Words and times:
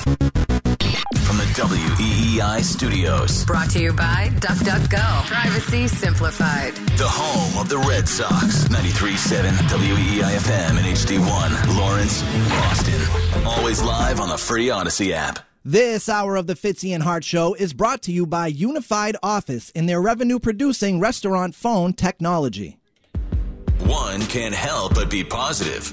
From 0.00 1.36
the 1.36 1.44
WEEI 1.54 2.62
studios, 2.62 3.44
Brought 3.44 3.70
to 3.70 3.80
you 3.80 3.92
by 3.92 4.30
DuckDuckGo. 4.36 5.26
Privacy 5.26 5.88
simplified. 5.88 6.74
the 6.96 7.06
home 7.06 7.60
of 7.60 7.68
the 7.68 7.78
Red 7.78 8.08
Sox, 8.08 8.64
93.7 8.68 9.50
WEEI 9.68 10.36
FM 10.38 10.78
and 10.78 10.86
HD1, 10.96 11.76
Lawrence, 11.78 12.22
Boston. 12.48 13.46
Always 13.46 13.82
live 13.82 14.20
on 14.20 14.28
the 14.30 14.38
free 14.38 14.66
Audacy 14.68 15.12
app. 15.12 15.40
This 15.64 16.08
hour 16.08 16.36
of 16.36 16.46
the 16.46 16.54
Fitzy 16.54 16.94
and 16.94 17.02
Hart 17.02 17.22
Show 17.24 17.52
is 17.54 17.74
brought 17.74 18.00
to 18.02 18.12
you 18.12 18.24
by 18.26 18.46
Unified 18.46 19.16
Office 19.22 19.68
in 19.70 19.84
their 19.86 20.00
revenue 20.00 20.38
producing 20.38 20.98
restaurant 20.98 21.54
phone 21.54 21.92
technology. 21.92 22.78
One 23.80 24.22
can't 24.22 24.54
help 24.54 24.94
but 24.94 25.10
be 25.10 25.24
positive. 25.24 25.92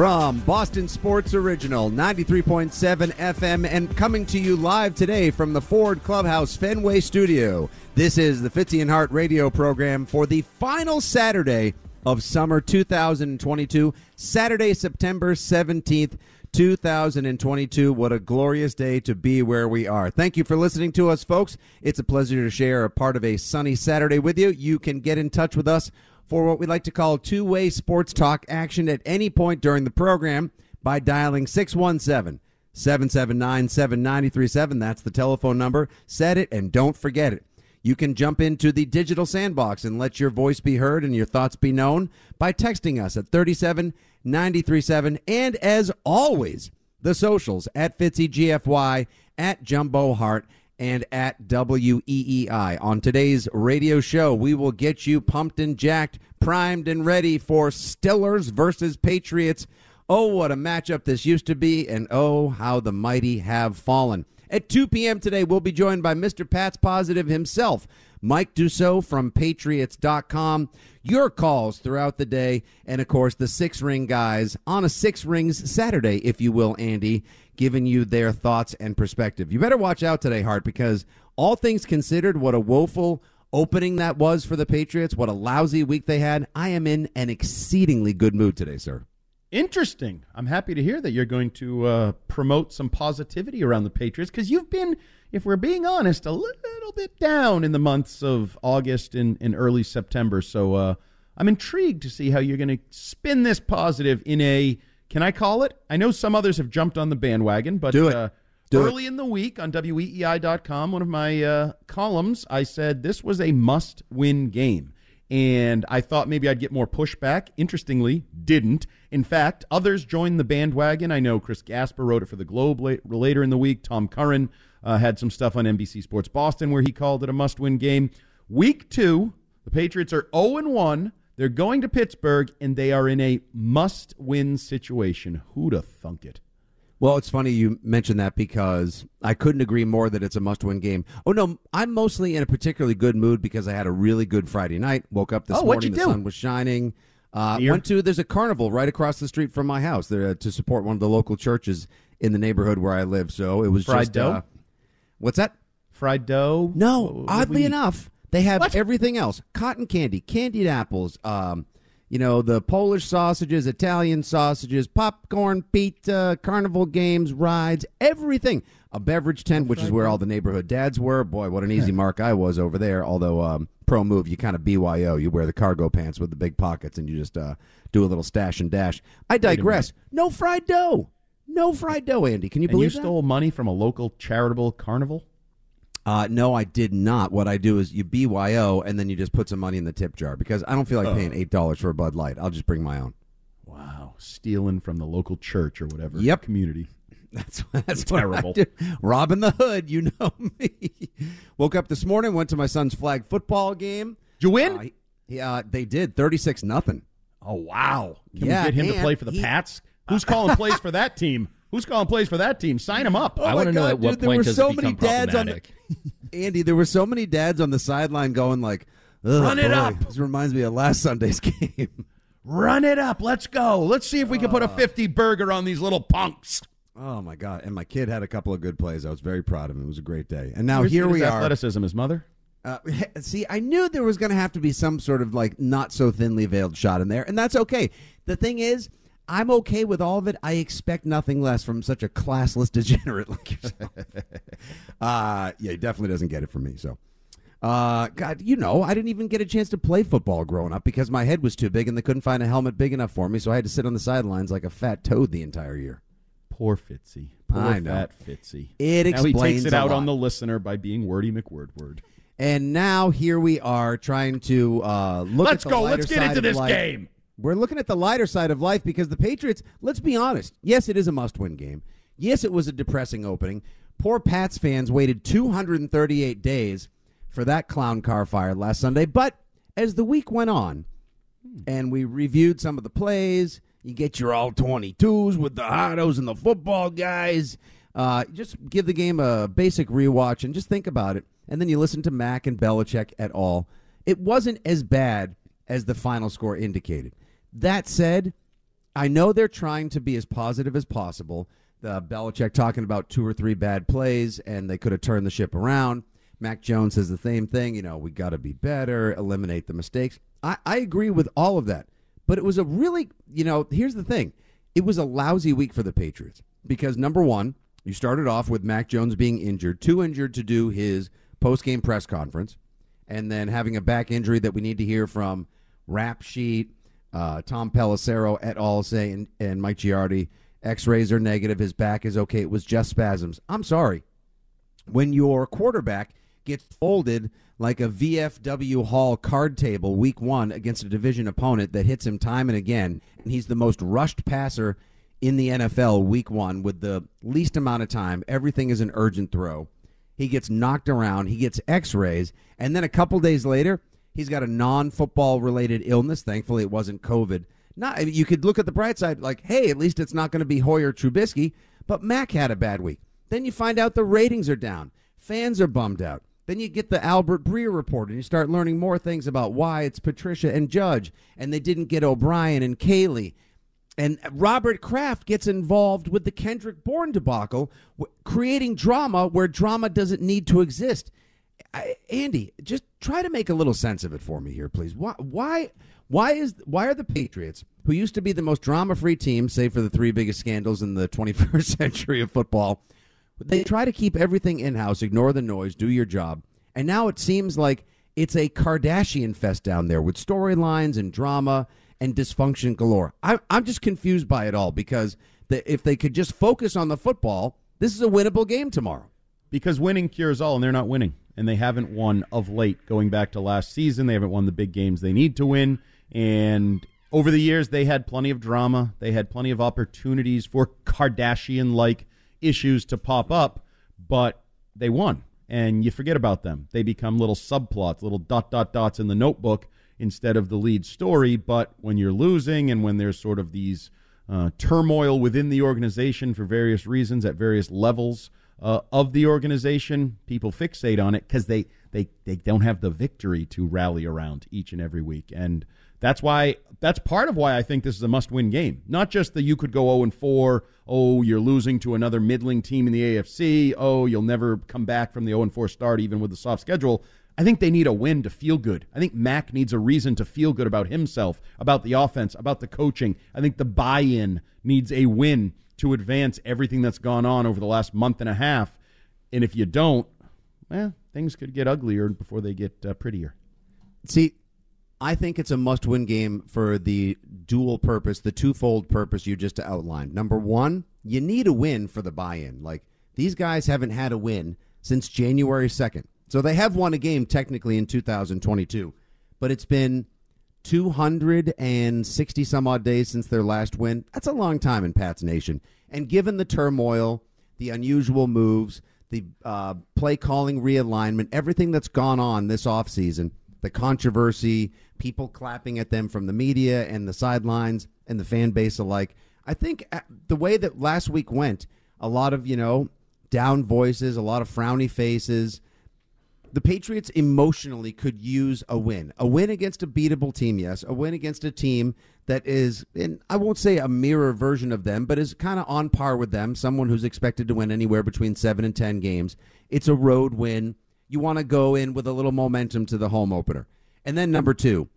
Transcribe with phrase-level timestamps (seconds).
[0.00, 6.02] From Boston Sports Original, 93.7 FM, and coming to you live today from the Ford
[6.02, 7.68] Clubhouse Fenway Studio.
[7.96, 11.74] This is the Fitzy and Hart radio program for the final Saturday
[12.06, 16.16] of summer 2022, Saturday, September 17th.
[16.52, 17.92] 2022.
[17.92, 20.10] What a glorious day to be where we are.
[20.10, 21.56] Thank you for listening to us, folks.
[21.80, 24.48] It's a pleasure to share a part of a sunny Saturday with you.
[24.48, 25.92] You can get in touch with us
[26.30, 29.82] for what we like to call two way sports talk action at any point during
[29.82, 32.38] the program by dialing 617
[32.72, 34.78] 779 7937.
[34.78, 35.88] That's the telephone number.
[36.06, 37.44] Set it and don't forget it.
[37.82, 41.26] You can jump into the digital sandbox and let your voice be heard and your
[41.26, 43.92] thoughts be known by texting us at 37
[44.22, 45.18] 937.
[45.26, 46.70] And as always,
[47.02, 50.46] the socials at FitzyGFY, at Jumbo Hart,
[50.80, 52.78] and at WEEI.
[52.80, 57.68] On today's radio show, we will get you pumped and jacked, primed and ready for
[57.68, 59.66] Stillers versus Patriots.
[60.08, 64.24] Oh, what a matchup this used to be, and oh, how the mighty have fallen.
[64.50, 65.20] At 2 p.m.
[65.20, 66.48] today, we'll be joined by Mr.
[66.48, 67.86] Pat's Positive himself,
[68.22, 70.68] Mike Dussault from Patriots.com.
[71.02, 75.24] Your calls throughout the day, and of course, the Six Ring guys on a Six
[75.24, 77.24] Rings Saturday, if you will, Andy,
[77.56, 79.52] giving you their thoughts and perspective.
[79.52, 83.22] You better watch out today, Hart, because all things considered, what a woeful
[83.52, 86.46] opening that was for the Patriots, what a lousy week they had.
[86.54, 89.06] I am in an exceedingly good mood today, sir.
[89.50, 90.24] Interesting.
[90.32, 94.30] I'm happy to hear that you're going to uh, promote some positivity around the Patriots
[94.30, 94.96] because you've been,
[95.32, 99.56] if we're being honest, a little bit down in the months of August and, and
[99.56, 100.40] early September.
[100.40, 100.94] So uh,
[101.36, 104.78] I'm intrigued to see how you're going to spin this positive in a,
[105.08, 105.76] can I call it?
[105.88, 108.14] I know some others have jumped on the bandwagon, but Do it.
[108.14, 108.28] Uh,
[108.70, 113.24] Do early in the week on WEEI.com, one of my uh, columns, I said this
[113.24, 114.92] was a must win game.
[115.30, 117.48] And I thought maybe I'd get more pushback.
[117.56, 118.86] Interestingly, didn't.
[119.12, 121.12] In fact, others joined the bandwagon.
[121.12, 123.84] I know Chris Gasper wrote it for the Globe la- later in the week.
[123.84, 124.50] Tom Curran
[124.82, 127.78] uh, had some stuff on NBC Sports Boston where he called it a must win
[127.78, 128.10] game.
[128.48, 129.32] Week two,
[129.64, 131.12] the Patriots are 0 1.
[131.36, 135.42] They're going to Pittsburgh, and they are in a must win situation.
[135.54, 136.40] Who'd have thunk it?
[137.00, 140.62] Well, it's funny you mentioned that because I couldn't agree more that it's a must
[140.62, 141.06] win game.
[141.24, 144.50] Oh, no, I'm mostly in a particularly good mood because I had a really good
[144.50, 145.04] Friday night.
[145.10, 146.04] Woke up this Oh, morning, the do?
[146.04, 146.92] sun was shining.
[147.32, 150.52] Uh, went to, there's a carnival right across the street from my house there to
[150.52, 151.88] support one of the local churches
[152.20, 153.30] in the neighborhood where I live.
[153.30, 154.12] So it was Fried just.
[154.12, 154.30] dough?
[154.32, 154.40] Uh,
[155.18, 155.56] what's that?
[155.92, 156.72] Fried dough?
[156.74, 158.74] No, oddly enough, they have What?
[158.74, 161.66] everything else: cotton candy, candied apples, um,
[162.10, 168.62] you know, the Polish sausages, Italian sausages, popcorn, pizza, carnival games, rides, everything.
[168.92, 171.22] A beverage tent, which is where all the neighborhood dads were.
[171.22, 173.04] Boy, what an easy mark I was over there.
[173.04, 174.28] Although um, pro move.
[174.28, 175.16] You kind of BYO.
[175.16, 177.56] You wear the cargo pants with the big pockets, and you just uh,
[177.90, 179.02] do a little stash and dash.
[179.28, 179.92] I digress.
[180.12, 181.10] No fried dough.
[181.48, 182.48] No fried dough, Andy.
[182.48, 183.02] Can you and believe you that?
[183.02, 185.24] stole money from a local charitable carnival?
[186.06, 187.30] Uh, no, I did not.
[187.30, 189.92] What I do is you BYO, and then you just put some money in the
[189.92, 192.38] tip jar because I don't feel like paying eight dollars for a Bud Light.
[192.38, 193.14] I'll just bring my own.
[193.66, 196.18] Wow, stealing from the local church or whatever.
[196.18, 196.42] Yep.
[196.42, 196.88] community.
[197.32, 198.54] That's that's Terrible.
[198.54, 198.96] What I do.
[199.02, 200.90] Robbing the hood, you know me.
[201.58, 204.16] Woke up this morning, went to my son's flag football game.
[204.40, 204.76] Did you win?
[204.78, 204.84] Uh,
[205.28, 207.02] he- uh, they did thirty six nothing.
[207.40, 208.16] oh wow!
[208.36, 209.80] Can Yeah, we get him to and play for the he- Pats?
[210.08, 211.48] Who's calling plays for that team?
[211.70, 212.78] Who's calling plays for that team?
[212.78, 213.38] Sign him up.
[213.40, 214.70] Oh I my want to know God, at what dude, there point were does so
[214.70, 215.62] it many become dads on the-
[216.32, 218.86] Andy, there were so many dads on the sideline going like,
[219.24, 222.04] "Ugh, Run it boy, up." This reminds me of last Sunday's game.
[222.44, 223.20] Run it up.
[223.20, 223.80] Let's go.
[223.80, 226.62] Let's see if we can put a 50 burger on these little punks.
[226.96, 227.62] oh my god!
[227.64, 229.04] And my kid had a couple of good plays.
[229.04, 229.84] I was very proud of him.
[229.84, 230.52] It was a great day.
[230.56, 231.36] And now Where's here his we are.
[231.38, 232.24] Athleticism, his mother.
[232.64, 232.78] Uh,
[233.20, 235.92] see, I knew there was going to have to be some sort of like not
[235.92, 237.90] so thinly veiled shot in there, and that's okay.
[238.26, 238.88] The thing is,
[239.30, 240.34] I'm okay with all of it.
[240.42, 243.92] I expect nothing less from such a classless degenerate like yourself.
[245.00, 246.76] uh, yeah, he definitely doesn't get it from me.
[246.76, 246.98] So,
[247.62, 250.82] uh, God, you know, I didn't even get a chance to play football growing up
[250.82, 253.28] because my head was too big and they couldn't find a helmet big enough for
[253.28, 255.76] me, so I had to sit on the sidelines like a fat toad the entire
[255.76, 256.02] year.
[256.50, 257.28] Poor Fitzy.
[257.46, 257.92] Poor I know.
[257.92, 258.70] fat Fitzy.
[258.80, 259.96] It now he explains takes it out lot.
[259.96, 262.00] on the listener by being wordy McWordword.
[262.38, 265.46] And now here we are trying to uh, look.
[265.46, 265.82] Let's at the go.
[265.82, 266.70] Let's get into this life.
[266.70, 267.08] game.
[267.40, 269.62] We're looking at the lighter side of life because the Patriots.
[269.80, 270.54] Let's be honest.
[270.62, 271.82] Yes, it is a must-win game.
[272.16, 273.62] Yes, it was a depressing opening.
[273.98, 276.88] Poor Pats fans waited 238 days
[277.28, 279.06] for that clown car fire last Sunday.
[279.06, 279.36] But
[279.76, 280.84] as the week went on,
[281.66, 283.60] and we reviewed some of the plays.
[283.82, 287.56] You get your all 22s with the hardos and the football guys.
[287.94, 291.24] Uh, just give the game a basic rewatch and just think about it.
[291.48, 293.66] And then you listen to Mac and Belichick at all.
[294.06, 295.34] It wasn't as bad
[295.66, 297.14] as the final score indicated.
[297.52, 298.32] That said,
[298.94, 301.48] I know they're trying to be as positive as possible.
[301.80, 305.30] The Belichick talking about two or three bad plays, and they could have turned the
[305.30, 306.02] ship around.
[306.38, 307.74] Mac Jones says the same thing.
[307.74, 310.18] You know, we got to be better, eliminate the mistakes.
[310.42, 311.86] I, I agree with all of that.
[312.26, 314.32] But it was a really, you know, here's the thing.
[314.74, 318.62] It was a lousy week for the Patriots because number one, you started off with
[318.62, 321.10] Mac Jones being injured, too injured to do his
[321.40, 322.56] post game press conference,
[323.08, 325.46] and then having a back injury that we need to hear from
[325.86, 326.70] Rap Sheet,
[327.12, 328.82] uh, Tom Pelissero et al.
[328.82, 330.28] saying, and Mike Giardi,
[330.62, 333.40] x rays are negative, his back is okay, it was just spasms.
[333.48, 334.02] I'm sorry.
[334.90, 336.14] When your quarterback
[336.44, 341.86] gets folded like a VFW Hall card table week one against a division opponent that
[341.86, 344.76] hits him time and again, and he's the most rushed passer
[345.20, 348.24] in the NFL week one with the least amount of time.
[348.26, 349.68] Everything is an urgent throw.
[350.16, 353.80] He gets knocked around, he gets x rays, and then a couple days later,
[354.14, 356.22] he's got a non football related illness.
[356.22, 357.44] Thankfully, it wasn't COVID.
[357.76, 360.14] Not, I mean, you could look at the bright side, like, hey, at least it's
[360.14, 361.52] not going to be Hoyer Trubisky,
[361.86, 362.98] but Mac had a bad week.
[363.28, 366.22] Then you find out the ratings are down, fans are bummed out.
[366.46, 369.82] Then you get the Albert Breer report, and you start learning more things about why
[369.82, 373.36] it's Patricia and Judge, and they didn't get O'Brien and Caley.
[373.96, 377.70] And Robert Kraft gets involved with the Kendrick Bourne debacle,
[378.24, 381.10] creating drama where drama doesn't need to exist.
[381.72, 384.94] I, Andy, just try to make a little sense of it for me here, please.
[384.94, 385.70] Why, why,
[386.08, 389.72] why is why are the Patriots, who used to be the most drama-free team, save
[389.72, 392.82] for the three biggest scandals in the 21st century of football,
[393.38, 396.42] they try to keep everything in-house, ignore the noise, do your job,
[396.74, 397.84] and now it seems like
[398.16, 401.66] it's a Kardashian fest down there with storylines and drama
[402.00, 403.14] and dysfunction galore.
[403.22, 405.16] I, I'm just confused by it all because
[405.48, 409.06] the, if they could just focus on the football, this is a winnable game tomorrow.
[409.50, 411.14] Because winning cures all, and they're not winning.
[411.36, 412.84] And they haven't won of late.
[412.86, 415.78] Going back to last season, they haven't won the big games they need to win.
[416.12, 418.94] And over the years, they had plenty of drama.
[418.98, 422.06] They had plenty of opportunities for Kardashian like
[422.40, 423.64] issues to pop up,
[424.08, 424.42] but
[424.76, 425.24] they won.
[425.48, 426.68] And you forget about them.
[426.72, 429.66] They become little subplots, little dot, dot, dots in the notebook
[429.98, 431.36] instead of the lead story.
[431.36, 433.90] But when you're losing and when there's sort of these
[434.28, 438.30] uh, turmoil within the organization for various reasons at various levels
[438.60, 442.90] uh, of the organization, people fixate on it because they, they, they don't have the
[442.90, 445.32] victory to rally around each and every week.
[445.34, 445.64] And
[446.00, 448.82] that's why that's part of why I think this is a must-win game.
[448.88, 452.62] Not just that you could go 0 and 4, oh you're losing to another middling
[452.62, 456.00] team in the AFC, oh you'll never come back from the 0 and 4 start
[456.00, 457.04] even with the soft schedule.
[457.38, 458.86] I think they need a win to feel good.
[458.94, 462.60] I think Mac needs a reason to feel good about himself, about the offense, about
[462.60, 463.16] the coaching.
[463.34, 467.66] I think the buy-in needs a win to advance everything that's gone on over the
[467.66, 468.76] last month and a half.
[469.32, 470.06] And if you don't,
[470.68, 473.34] well, things could get uglier before they get uh, prettier.
[474.04, 474.34] See,
[475.00, 479.36] I think it's a must win game for the dual purpose, the twofold purpose you
[479.36, 480.14] just outlined.
[480.14, 482.62] Number one, you need a win for the buy in.
[482.62, 482.82] Like,
[483.14, 486.04] these guys haven't had a win since January 2nd.
[486.28, 488.92] So they have won a game technically in 2022,
[489.40, 490.06] but it's been
[490.62, 494.04] 260 some odd days since their last win.
[494.12, 495.60] That's a long time in Pats Nation.
[495.90, 497.22] And given the turmoil,
[497.58, 503.70] the unusual moves, the uh, play calling realignment, everything that's gone on this offseason, the
[503.70, 508.78] controversy, people clapping at them from the media and the sidelines and the fan base
[508.78, 509.16] alike.
[509.46, 511.66] I think uh, the way that last week went,
[512.00, 512.88] a lot of, you know,
[513.30, 515.60] down voices, a lot of frowny faces.
[516.52, 519.12] The Patriots emotionally could use a win.
[519.18, 520.84] A win against a beatable team, yes.
[520.86, 521.94] A win against a team
[522.26, 525.66] that is, and I won't say a mirror version of them, but is kind of
[525.68, 526.54] on par with them.
[526.54, 529.36] Someone who's expected to win anywhere between seven and 10 games.
[529.68, 530.74] It's a road win.
[531.08, 533.68] You want to go in with a little momentum to the home opener.
[534.04, 534.88] And then number two,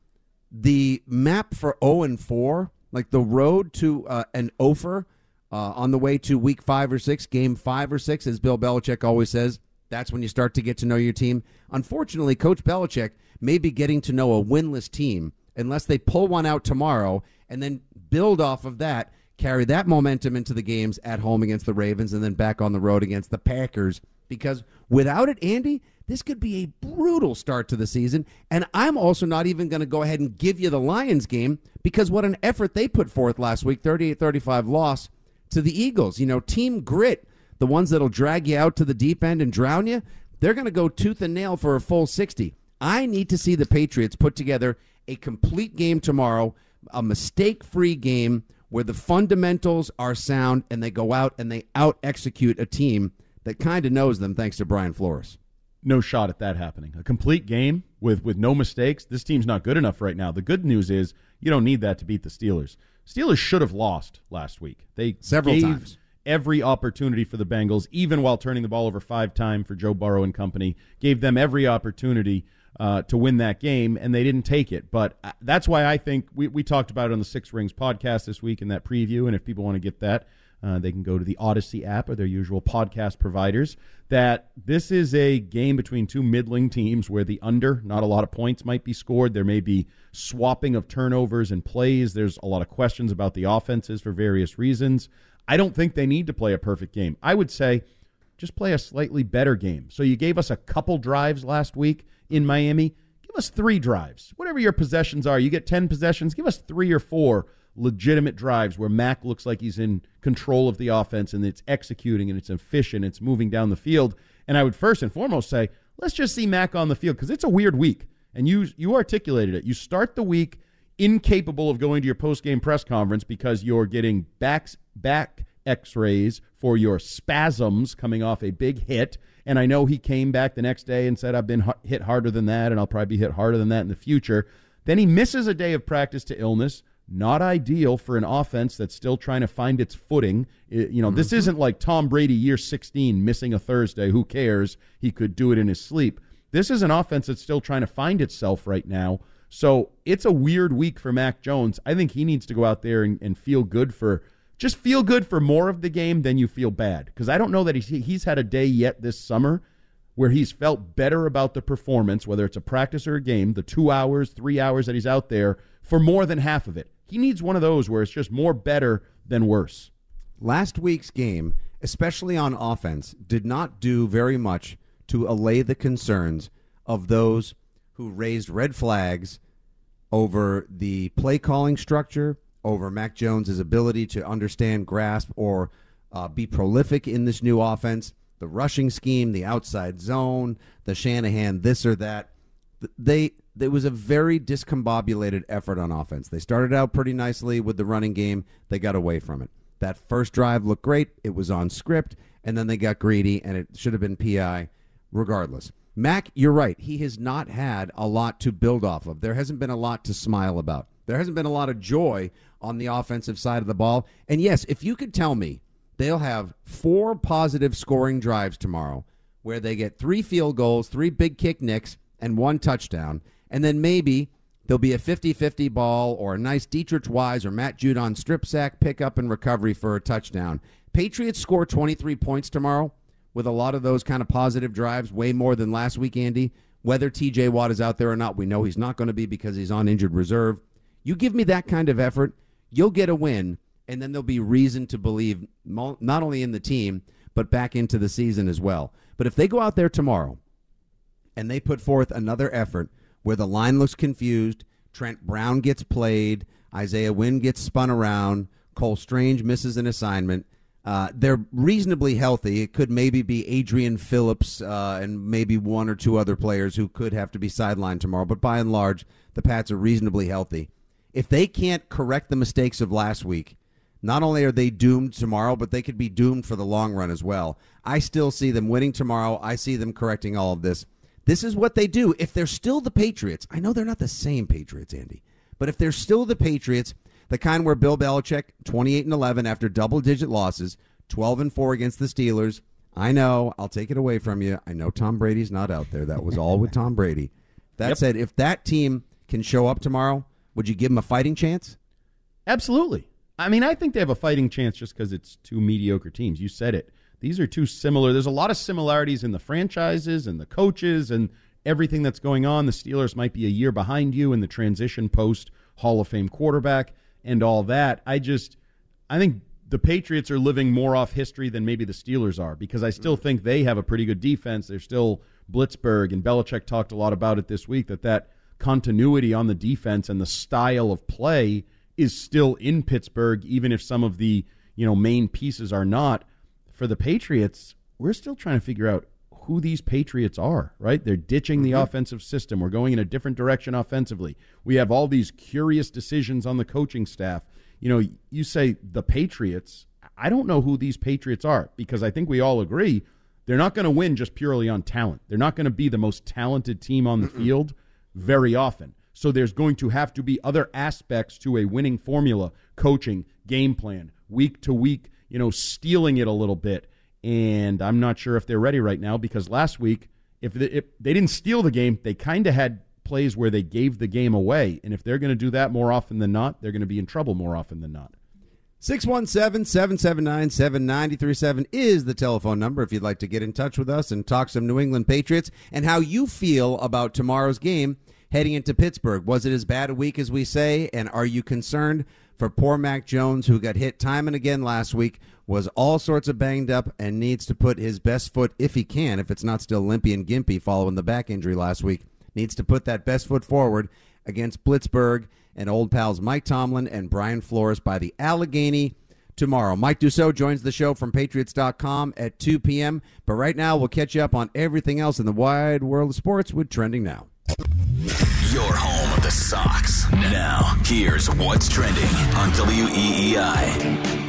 [0.51, 5.05] the map for 0 and 4, like the road to uh, an offer
[5.51, 8.57] uh, on the way to week five or six, game five or six, as Bill
[8.57, 9.59] Belichick always says,
[9.93, 11.43] that's when you start to get to know your team.
[11.71, 16.45] Unfortunately, Coach Belichick may be getting to know a winless team unless they pull one
[16.45, 21.19] out tomorrow and then build off of that, carry that momentum into the games at
[21.19, 24.01] home against the Ravens and then back on the road against the Packers.
[24.27, 28.25] Because without it, Andy, this could be a brutal start to the season.
[28.49, 31.59] And I'm also not even going to go ahead and give you the Lions game
[31.83, 35.09] because what an effort they put forth last week 38 35 loss
[35.51, 36.19] to the Eagles.
[36.19, 37.27] You know, team grit,
[37.63, 40.01] the ones that'll drag you out to the deep end and drown you,
[40.41, 42.53] they're going to go tooth and nail for a full 60.
[42.81, 44.77] I need to see the Patriots put together
[45.07, 46.55] a complete game tomorrow,
[46.91, 51.63] a mistake free game where the fundamentals are sound and they go out and they
[51.73, 53.13] out execute a team
[53.45, 55.37] that kind of knows them thanks to Brian Flores.
[55.81, 56.93] No shot at that happening.
[56.99, 59.05] A complete game with, with no mistakes.
[59.05, 60.33] This team's not good enough right now.
[60.33, 62.75] The good news is you don't need that to beat the Steelers.
[63.07, 64.79] Steelers should have lost last week.
[64.95, 68.99] They several gave times every opportunity for the Bengals, even while turning the ball over
[68.99, 70.75] five times for Joe Burrow and company.
[70.99, 72.45] Gave them every opportunity
[72.79, 74.89] uh, to win that game, and they didn't take it.
[74.91, 77.73] But uh, that's why I think we, we talked about it on the Six Rings
[77.73, 79.27] podcast this week in that preview.
[79.27, 80.27] And if people want to get that,
[80.63, 83.75] uh, they can go to the Audacy app or their usual podcast providers.
[84.09, 88.23] That this is a game between two middling teams where the under, not a lot
[88.23, 89.33] of points might be scored.
[89.33, 92.13] There may be swapping of turnovers and plays.
[92.13, 95.09] There's a lot of questions about the offenses for various reasons.
[95.47, 97.17] I don't think they need to play a perfect game.
[97.21, 97.83] I would say
[98.37, 99.89] just play a slightly better game.
[99.89, 102.95] So you gave us a couple drives last week in Miami.
[103.21, 104.33] Give us three drives.
[104.35, 108.77] Whatever your possessions are, you get 10 possessions, give us three or four legitimate drives
[108.77, 112.49] where Mac looks like he's in control of the offense and it's executing and it's
[112.49, 114.15] efficient, it's moving down the field.
[114.47, 117.29] And I would first and foremost say, let's just see Mac on the field because
[117.29, 118.07] it's a weird week.
[118.35, 119.63] And you you articulated it.
[119.63, 120.59] You start the week
[121.03, 126.41] incapable of going to your post game press conference because you're getting backs, back x-rays
[126.53, 130.61] for your spasms coming off a big hit and i know he came back the
[130.61, 133.31] next day and said i've been hit harder than that and i'll probably be hit
[133.31, 134.45] harder than that in the future
[134.83, 138.95] then he misses a day of practice to illness not ideal for an offense that's
[138.95, 140.47] still trying to find its footing.
[140.69, 141.17] It, you know, mm-hmm.
[141.17, 144.09] this isn't like Tom Brady year 16 missing a Thursday.
[144.09, 144.77] Who cares?
[144.99, 146.19] He could do it in his sleep.
[146.51, 149.19] This is an offense that's still trying to find itself right now.
[149.55, 151.79] So it's a weird week for Mac Jones.
[151.85, 154.23] I think he needs to go out there and, and feel good for
[154.57, 157.05] just feel good for more of the game than you feel bad.
[157.05, 159.61] Because I don't know that he's, he's had a day yet this summer
[160.15, 163.61] where he's felt better about the performance, whether it's a practice or a game, the
[163.61, 166.89] two hours, three hours that he's out there for more than half of it.
[167.05, 169.91] He needs one of those where it's just more better than worse.
[170.41, 174.79] Last week's game, especially on offense, did not do very much
[175.09, 176.49] to allay the concerns
[176.87, 177.53] of those
[177.93, 179.39] who raised red flags
[180.13, 185.71] over the play calling structure, over Mac Jones's ability to understand, grasp, or
[186.11, 191.61] uh, be prolific in this new offense, the rushing scheme, the outside zone, the Shanahan
[191.61, 192.29] this or that.
[192.95, 196.29] They it was a very discombobulated effort on offense.
[196.29, 198.45] They started out pretty nicely with the running game.
[198.69, 199.49] They got away from it.
[199.79, 201.09] That first drive looked great.
[201.23, 204.69] It was on script, and then they got greedy, and it should have been PI
[205.11, 205.71] regardless.
[205.95, 206.79] Mac, you're right.
[206.79, 209.21] He has not had a lot to build off of.
[209.21, 210.87] There hasn't been a lot to smile about.
[211.05, 212.31] There hasn't been a lot of joy
[212.61, 214.07] on the offensive side of the ball.
[214.27, 215.61] And yes, if you could tell me
[215.97, 219.05] they'll have four positive scoring drives tomorrow
[219.43, 223.21] where they get three field goals, three big kick nicks, and one touchdown,
[223.51, 224.29] and then maybe
[224.65, 228.79] there'll be a 50-50 ball or a nice Deatrich Wise or Matt Judon strip sack
[228.79, 230.61] pickup and recovery for a touchdown.
[230.93, 232.93] Patriots score 23 points tomorrow
[233.33, 236.51] with a lot of those kind of positive drives, way more than last week, Andy.
[236.83, 238.35] whether TJ Watt is out there or not.
[238.35, 240.59] We know he's not going to be because he's on injured reserve.
[241.03, 242.33] You give me that kind of effort,
[242.69, 246.59] you'll get a win, and then there'll be reason to believe not only in the
[246.59, 247.01] team,
[247.33, 248.93] but back into the season as well.
[249.17, 250.37] But if they go out there tomorrow
[251.35, 252.89] and they put forth another effort
[253.23, 258.95] where the line looks confused, Trent Brown gets played, Isaiah Wynn gets spun around, Cole
[258.95, 260.45] Strange misses an assignment.
[260.85, 262.61] Uh, they're reasonably healthy.
[262.61, 266.89] It could maybe be Adrian Phillips uh, and maybe one or two other players who
[266.89, 268.25] could have to be sidelined tomorrow.
[268.25, 270.69] But by and large, the Pats are reasonably healthy.
[271.13, 273.55] If they can't correct the mistakes of last week,
[274.01, 277.09] not only are they doomed tomorrow, but they could be doomed for the long run
[277.09, 277.57] as well.
[277.85, 279.39] I still see them winning tomorrow.
[279.41, 280.85] I see them correcting all of this.
[281.25, 282.13] This is what they do.
[282.19, 285.23] If they're still the Patriots, I know they're not the same Patriots, Andy,
[285.57, 286.93] but if they're still the Patriots,
[287.33, 290.77] the kind where Bill Belichick, 28 and 11 after double digit losses,
[291.09, 292.61] 12 and 4 against the Steelers.
[292.95, 294.59] I know, I'll take it away from you.
[294.67, 296.05] I know Tom Brady's not out there.
[296.05, 297.31] That was all with Tom Brady.
[297.77, 297.97] That Yep.
[297.97, 301.75] said, if that team can show up tomorrow, would you give them a fighting chance?
[302.45, 303.07] Absolutely.
[303.39, 306.39] I mean, I think they have a fighting chance just because it's two mediocre teams.
[306.39, 306.91] You said it.
[307.19, 308.13] These are two similar.
[308.13, 311.29] There's a lot of similarities in the franchises and the coaches and
[311.65, 312.67] everything that's going on.
[312.67, 316.29] The Steelers might be a year behind you in the transition post Hall of Fame
[316.29, 318.01] quarterback and all that.
[318.05, 318.57] I just,
[319.09, 322.83] I think the Patriots are living more off history than maybe the Steelers are because
[322.83, 324.67] I still think they have a pretty good defense.
[324.67, 329.33] They're still Blitzburgh, and Belichick talked a lot about it this week that that continuity
[329.33, 331.65] on the defense and the style of play
[331.97, 336.23] is still in Pittsburgh, even if some of the you know main pieces are not.
[336.71, 339.05] For the Patriots, we're still trying to figure out
[339.45, 341.03] who these Patriots are, right?
[341.03, 341.81] They're ditching the mm-hmm.
[341.81, 342.59] offensive system.
[342.59, 344.37] We're going in a different direction offensively.
[344.63, 347.43] We have all these curious decisions on the coaching staff.
[347.79, 349.85] You know, you say the Patriots.
[350.17, 353.03] I don't know who these Patriots are because I think we all agree
[353.45, 355.21] they're not going to win just purely on talent.
[355.27, 357.73] They're not going to be the most talented team on the field
[358.15, 358.93] very often.
[359.13, 363.75] So there's going to have to be other aspects to a winning formula, coaching, game
[363.75, 366.87] plan, week to week, you know, stealing it a little bit.
[367.23, 370.09] And I'm not sure if they're ready right now because last week,
[370.41, 373.63] if they, if they didn't steal the game, they kind of had plays where they
[373.63, 374.79] gave the game away.
[374.83, 376.99] And if they're going to do that more often than not, they're going to be
[376.99, 378.13] in trouble more often than not.
[378.79, 383.89] 617 779 7937 is the telephone number if you'd like to get in touch with
[383.89, 387.95] us and talk some New England Patriots and how you feel about tomorrow's game
[388.33, 389.25] heading into Pittsburgh.
[389.25, 390.89] Was it as bad a week as we say?
[390.91, 392.03] And are you concerned
[392.37, 396.27] for poor Mac Jones, who got hit time and again last week, was all sorts
[396.27, 399.43] of banged up, and needs to put his best foot, if he can, if it's
[399.43, 402.01] not still limpy and gimpy following the back injury last week,
[402.35, 403.89] needs to put that best foot forward
[404.25, 408.95] against Blitzburgh and old pals Mike Tomlin and Brian Flores by the Allegheny
[409.35, 409.75] tomorrow.
[409.75, 413.01] Mike Dussault joins the show from Patriots.com at 2 p.m.
[413.25, 416.15] But right now, we'll catch you up on everything else in the wide world of
[416.15, 417.27] sports with Trending Now.
[417.49, 420.09] Your home of the Sox.
[420.11, 422.03] Now, here's what's trending
[422.35, 424.23] on WEEI.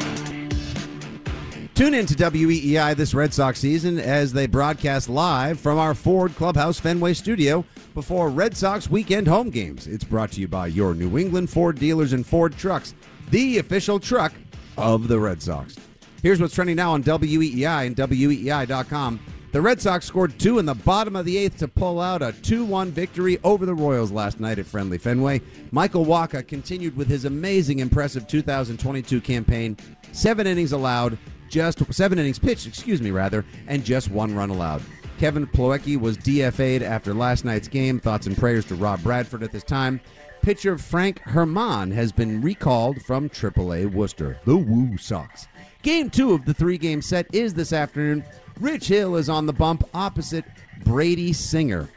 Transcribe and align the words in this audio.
Tune 1.74 1.94
in 1.94 2.07
to 2.07 2.14
WEEI 2.14 2.94
this 2.96 3.14
Red 3.14 3.35
Sox 3.35 3.59
season 3.59 3.98
as 3.98 4.33
they 4.33 4.46
broadcast 4.46 5.09
live 5.09 5.59
from 5.59 5.79
our 5.79 5.94
Ford 5.94 6.35
Clubhouse 6.37 6.79
Fenway 6.79 7.14
studio 7.14 7.64
before 7.94 8.31
Red 8.31 8.57
Sox 8.57 8.90
weekend 8.90 9.27
home 9.27 9.50
games. 9.50 9.87
It's 9.87 10.05
brought 10.05 10.33
to 10.33 10.40
you 10.40 10.48
by 10.48 10.68
your 10.68 10.94
New 10.94 11.18
England 11.18 11.50
Ford 11.50 11.79
dealers 11.79 12.12
and 12.12 12.27
Ford 12.27 12.57
trucks, 12.57 12.94
the 13.31 13.59
official 13.59 13.98
truck 13.98 14.33
of 14.77 15.09
the 15.09 15.18
Red 15.18 15.42
Sox. 15.42 15.77
Here's 16.22 16.40
what's 16.40 16.55
trending 16.55 16.77
now 16.77 16.92
on 16.92 17.03
WEEI 17.03 17.87
and 17.87 17.96
WEEI.com. 17.96 19.20
The 19.55 19.62
Red 19.62 19.81
Sox 19.81 20.05
scored 20.05 20.37
two 20.40 20.59
in 20.59 20.67
the 20.67 20.75
bottom 20.75 21.14
of 21.14 21.25
the 21.25 21.37
eighth 21.37 21.59
to 21.59 21.69
pull 21.69 22.01
out 22.01 22.23
a 22.23 22.33
2 22.33 22.64
1 22.64 22.90
victory 22.90 23.38
over 23.45 23.64
the 23.64 23.73
Royals 23.73 24.11
last 24.11 24.40
night 24.40 24.59
at 24.59 24.67
Friendly 24.67 24.99
Fenway. 24.99 25.40
Michael 25.71 26.05
Wacha 26.05 26.45
continued 26.45 26.97
with 26.97 27.07
his 27.07 27.25
amazing, 27.25 27.79
impressive 27.79 28.27
2022 28.27 29.21
campaign. 29.21 29.77
Seven 30.11 30.49
innings 30.49 30.73
allowed, 30.73 31.17
just 31.49 31.81
seven 31.95 32.19
innings 32.19 32.40
pitched, 32.40 32.67
excuse 32.67 33.01
me, 33.01 33.12
rather, 33.12 33.45
and 33.69 33.85
just 33.85 34.11
one 34.11 34.35
run 34.35 34.51
allowed. 34.51 34.83
Kevin 35.21 35.47
Plawecki 35.47 36.01
was 36.01 36.19
DFA'd 36.19 36.83
after 36.83 37.14
last 37.14 37.45
night's 37.45 37.69
game. 37.69 38.01
Thoughts 38.01 38.27
and 38.27 38.37
prayers 38.37 38.64
to 38.64 38.75
Rob 38.75 39.05
Bradford 39.05 39.45
at 39.45 39.53
this 39.53 39.62
time. 39.62 40.01
Pitcher 40.43 40.77
Frank 40.79 41.23
German 41.33 41.93
has 41.93 42.11
been 42.11 42.43
recalled 42.43 43.01
from 43.03 43.31
AAA 43.31 43.93
Worcester. 43.93 44.37
The 44.47 44.57
Woo 44.57 44.99
Sox. 44.99 45.47
Game 45.83 46.11
two 46.11 46.33
of 46.33 46.45
the 46.45 46.55
three 46.55 46.77
game 46.77 47.01
set 47.01 47.33
is 47.33 47.55
this 47.55 47.73
afternoon. 47.73 48.25
Rich 48.61 48.88
Hill 48.88 49.17
is 49.17 49.29
on 49.29 49.47
the 49.47 49.53
bump 49.53 49.85
opposite 49.95 50.45
Brady 50.85 51.33
Singer. 51.33 51.88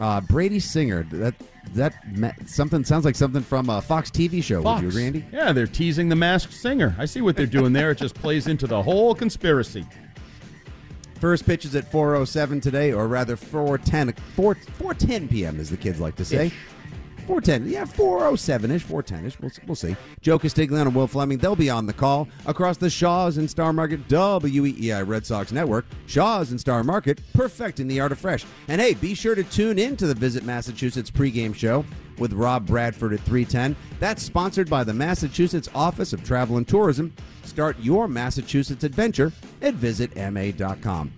Uh, 0.00 0.20
Brady 0.20 0.60
Singer. 0.60 1.04
That 1.04 1.34
that 1.74 1.94
something 2.46 2.84
sounds 2.84 3.04
like 3.04 3.14
something 3.14 3.42
from 3.42 3.70
a 3.70 3.80
Fox 3.80 4.10
TV 4.10 4.42
show. 4.42 4.62
Fox. 4.62 4.82
Would 4.82 4.84
you 4.84 4.88
agree, 4.90 5.06
Andy? 5.06 5.24
Yeah, 5.32 5.52
they're 5.52 5.66
teasing 5.66 6.08
the 6.08 6.16
masked 6.16 6.52
singer. 6.52 6.94
I 6.98 7.04
see 7.06 7.20
what 7.20 7.36
they're 7.36 7.46
doing 7.46 7.72
there. 7.72 7.92
It 7.92 7.98
just 7.98 8.14
plays 8.14 8.46
into 8.46 8.66
the 8.66 8.82
whole 8.82 9.14
conspiracy. 9.14 9.86
First 11.20 11.46
pitch 11.46 11.64
is 11.64 11.76
at 11.76 11.90
4:07 11.90 12.60
today, 12.60 12.92
or 12.92 13.06
rather 13.06 13.36
4:10 13.36 14.18
4 14.34 14.54
4:10 14.54 15.30
p.m. 15.30 15.60
as 15.60 15.70
the 15.70 15.76
kids 15.76 16.00
like 16.00 16.16
to 16.16 16.24
say. 16.24 16.46
Ish. 16.48 16.54
410, 17.26 17.68
yeah, 17.68 17.84
407 17.84 18.70
ish, 18.70 18.82
410 18.82 19.26
ish. 19.26 19.40
We'll, 19.40 19.50
we'll 19.66 19.74
see. 19.74 19.96
Joe 20.20 20.38
Castiglione 20.38 20.86
and 20.86 20.94
Will 20.94 21.06
Flemming, 21.06 21.38
they'll 21.38 21.56
be 21.56 21.70
on 21.70 21.86
the 21.86 21.92
call 21.92 22.28
across 22.46 22.76
the 22.76 22.90
Shaws 22.90 23.38
and 23.38 23.48
Star 23.48 23.72
Market 23.72 24.06
WEEI 24.08 25.06
Red 25.06 25.24
Sox 25.24 25.52
Network. 25.52 25.86
Shaws 26.06 26.50
and 26.50 26.60
Star 26.60 26.84
Market, 26.84 27.20
perfecting 27.32 27.88
the 27.88 28.00
art 28.00 28.12
of 28.12 28.18
fresh. 28.18 28.44
And 28.68 28.80
hey, 28.80 28.94
be 28.94 29.14
sure 29.14 29.34
to 29.34 29.44
tune 29.44 29.78
in 29.78 29.96
to 29.96 30.06
the 30.06 30.14
Visit 30.14 30.44
Massachusetts 30.44 31.10
pregame 31.10 31.54
show 31.54 31.84
with 32.18 32.32
Rob 32.32 32.66
Bradford 32.66 33.12
at 33.12 33.20
310. 33.20 33.76
That's 33.98 34.22
sponsored 34.22 34.68
by 34.68 34.84
the 34.84 34.94
Massachusetts 34.94 35.68
Office 35.74 36.12
of 36.12 36.24
Travel 36.24 36.56
and 36.56 36.68
Tourism. 36.68 37.12
Start 37.44 37.76
your 37.80 38.08
Massachusetts 38.08 38.84
adventure 38.84 39.32
at 39.60 39.74
visitma.com. 39.74 41.12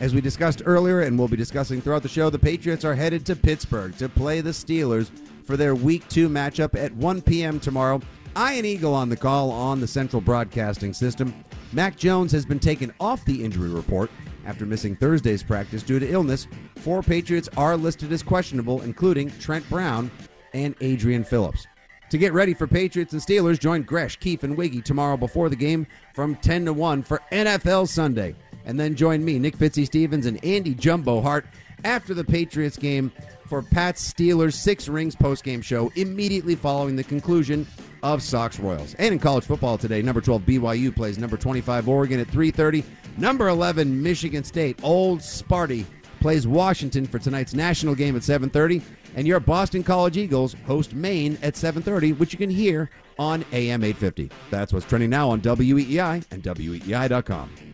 As 0.00 0.14
we 0.14 0.20
discussed 0.20 0.62
earlier 0.64 1.02
and 1.02 1.18
we'll 1.18 1.28
be 1.28 1.36
discussing 1.36 1.80
throughout 1.80 2.02
the 2.02 2.08
show, 2.08 2.28
the 2.28 2.38
Patriots 2.38 2.84
are 2.84 2.94
headed 2.94 3.24
to 3.26 3.36
Pittsburgh 3.36 3.96
to 3.98 4.08
play 4.08 4.40
the 4.40 4.50
Steelers 4.50 5.10
for 5.44 5.56
their 5.56 5.74
Week 5.74 6.06
2 6.08 6.28
matchup 6.28 6.78
at 6.78 6.92
1 6.94 7.22
p.m. 7.22 7.60
tomorrow. 7.60 8.00
Ian 8.36 8.64
Eagle 8.64 8.94
on 8.94 9.08
the 9.08 9.16
call 9.16 9.50
on 9.50 9.80
the 9.80 9.86
Central 9.86 10.20
Broadcasting 10.20 10.92
System. 10.92 11.32
Mac 11.72 11.96
Jones 11.96 12.32
has 12.32 12.44
been 12.44 12.58
taken 12.58 12.92
off 12.98 13.24
the 13.24 13.44
injury 13.44 13.68
report 13.68 14.10
after 14.46 14.66
missing 14.66 14.96
Thursday's 14.96 15.42
practice 15.42 15.82
due 15.82 15.98
to 15.98 16.10
illness. 16.10 16.46
Four 16.76 17.02
Patriots 17.02 17.48
are 17.56 17.76
listed 17.76 18.12
as 18.12 18.22
questionable, 18.22 18.82
including 18.82 19.30
Trent 19.38 19.68
Brown 19.68 20.10
and 20.52 20.74
Adrian 20.80 21.24
Phillips. 21.24 21.66
To 22.10 22.18
get 22.18 22.32
ready 22.32 22.54
for 22.54 22.66
Patriots 22.66 23.12
and 23.12 23.22
Steelers, 23.22 23.58
join 23.58 23.82
Gresh, 23.82 24.18
Keefe, 24.20 24.44
and 24.44 24.56
Wiggy 24.56 24.82
tomorrow 24.82 25.16
before 25.16 25.48
the 25.48 25.56
game 25.56 25.86
from 26.14 26.36
10 26.36 26.66
to 26.66 26.72
1 26.72 27.02
for 27.02 27.20
NFL 27.32 27.88
Sunday. 27.88 28.34
And 28.66 28.78
then 28.78 28.94
join 28.94 29.24
me, 29.24 29.38
Nick 29.38 29.56
Fitzy 29.56 29.86
Stevens, 29.86 30.26
and 30.26 30.42
Andy 30.44 30.74
Jumbo 30.74 31.20
Hart 31.20 31.46
after 31.84 32.14
the 32.14 32.24
Patriots 32.24 32.76
game 32.76 33.12
for 33.46 33.62
Pat's 33.62 34.12
Steelers 34.12 34.54
Six 34.54 34.88
Rings 34.88 35.14
postgame 35.14 35.62
show 35.62 35.92
immediately 35.96 36.54
following 36.54 36.96
the 36.96 37.04
conclusion 37.04 37.66
of 38.02 38.22
Sox 38.22 38.58
Royals. 38.58 38.94
And 38.94 39.12
in 39.12 39.18
college 39.18 39.44
football 39.44 39.78
today, 39.78 40.02
number 40.02 40.20
12 40.20 40.42
BYU 40.42 40.94
plays 40.94 41.18
number 41.18 41.36
25 41.36 41.88
Oregon 41.88 42.20
at 42.20 42.28
3:30. 42.28 42.84
Number 43.16 43.48
11 43.48 44.02
Michigan 44.02 44.44
State 44.44 44.78
Old 44.82 45.20
Sparty 45.20 45.84
plays 46.20 46.46
Washington 46.46 47.06
for 47.06 47.18
tonight's 47.18 47.54
national 47.54 47.94
game 47.94 48.16
at 48.16 48.22
7:30, 48.22 48.82
and 49.14 49.26
your 49.26 49.40
Boston 49.40 49.82
College 49.82 50.16
Eagles 50.16 50.56
host 50.66 50.94
Maine 50.94 51.38
at 51.42 51.54
7:30, 51.54 52.12
which 52.12 52.32
you 52.32 52.38
can 52.38 52.50
hear 52.50 52.90
on 53.18 53.44
AM 53.52 53.84
850. 53.84 54.30
That's 54.50 54.72
what's 54.72 54.86
trending 54.86 55.10
now 55.10 55.30
on 55.30 55.40
WEEI 55.40 56.24
and 56.30 56.42
weei.com. 56.42 57.73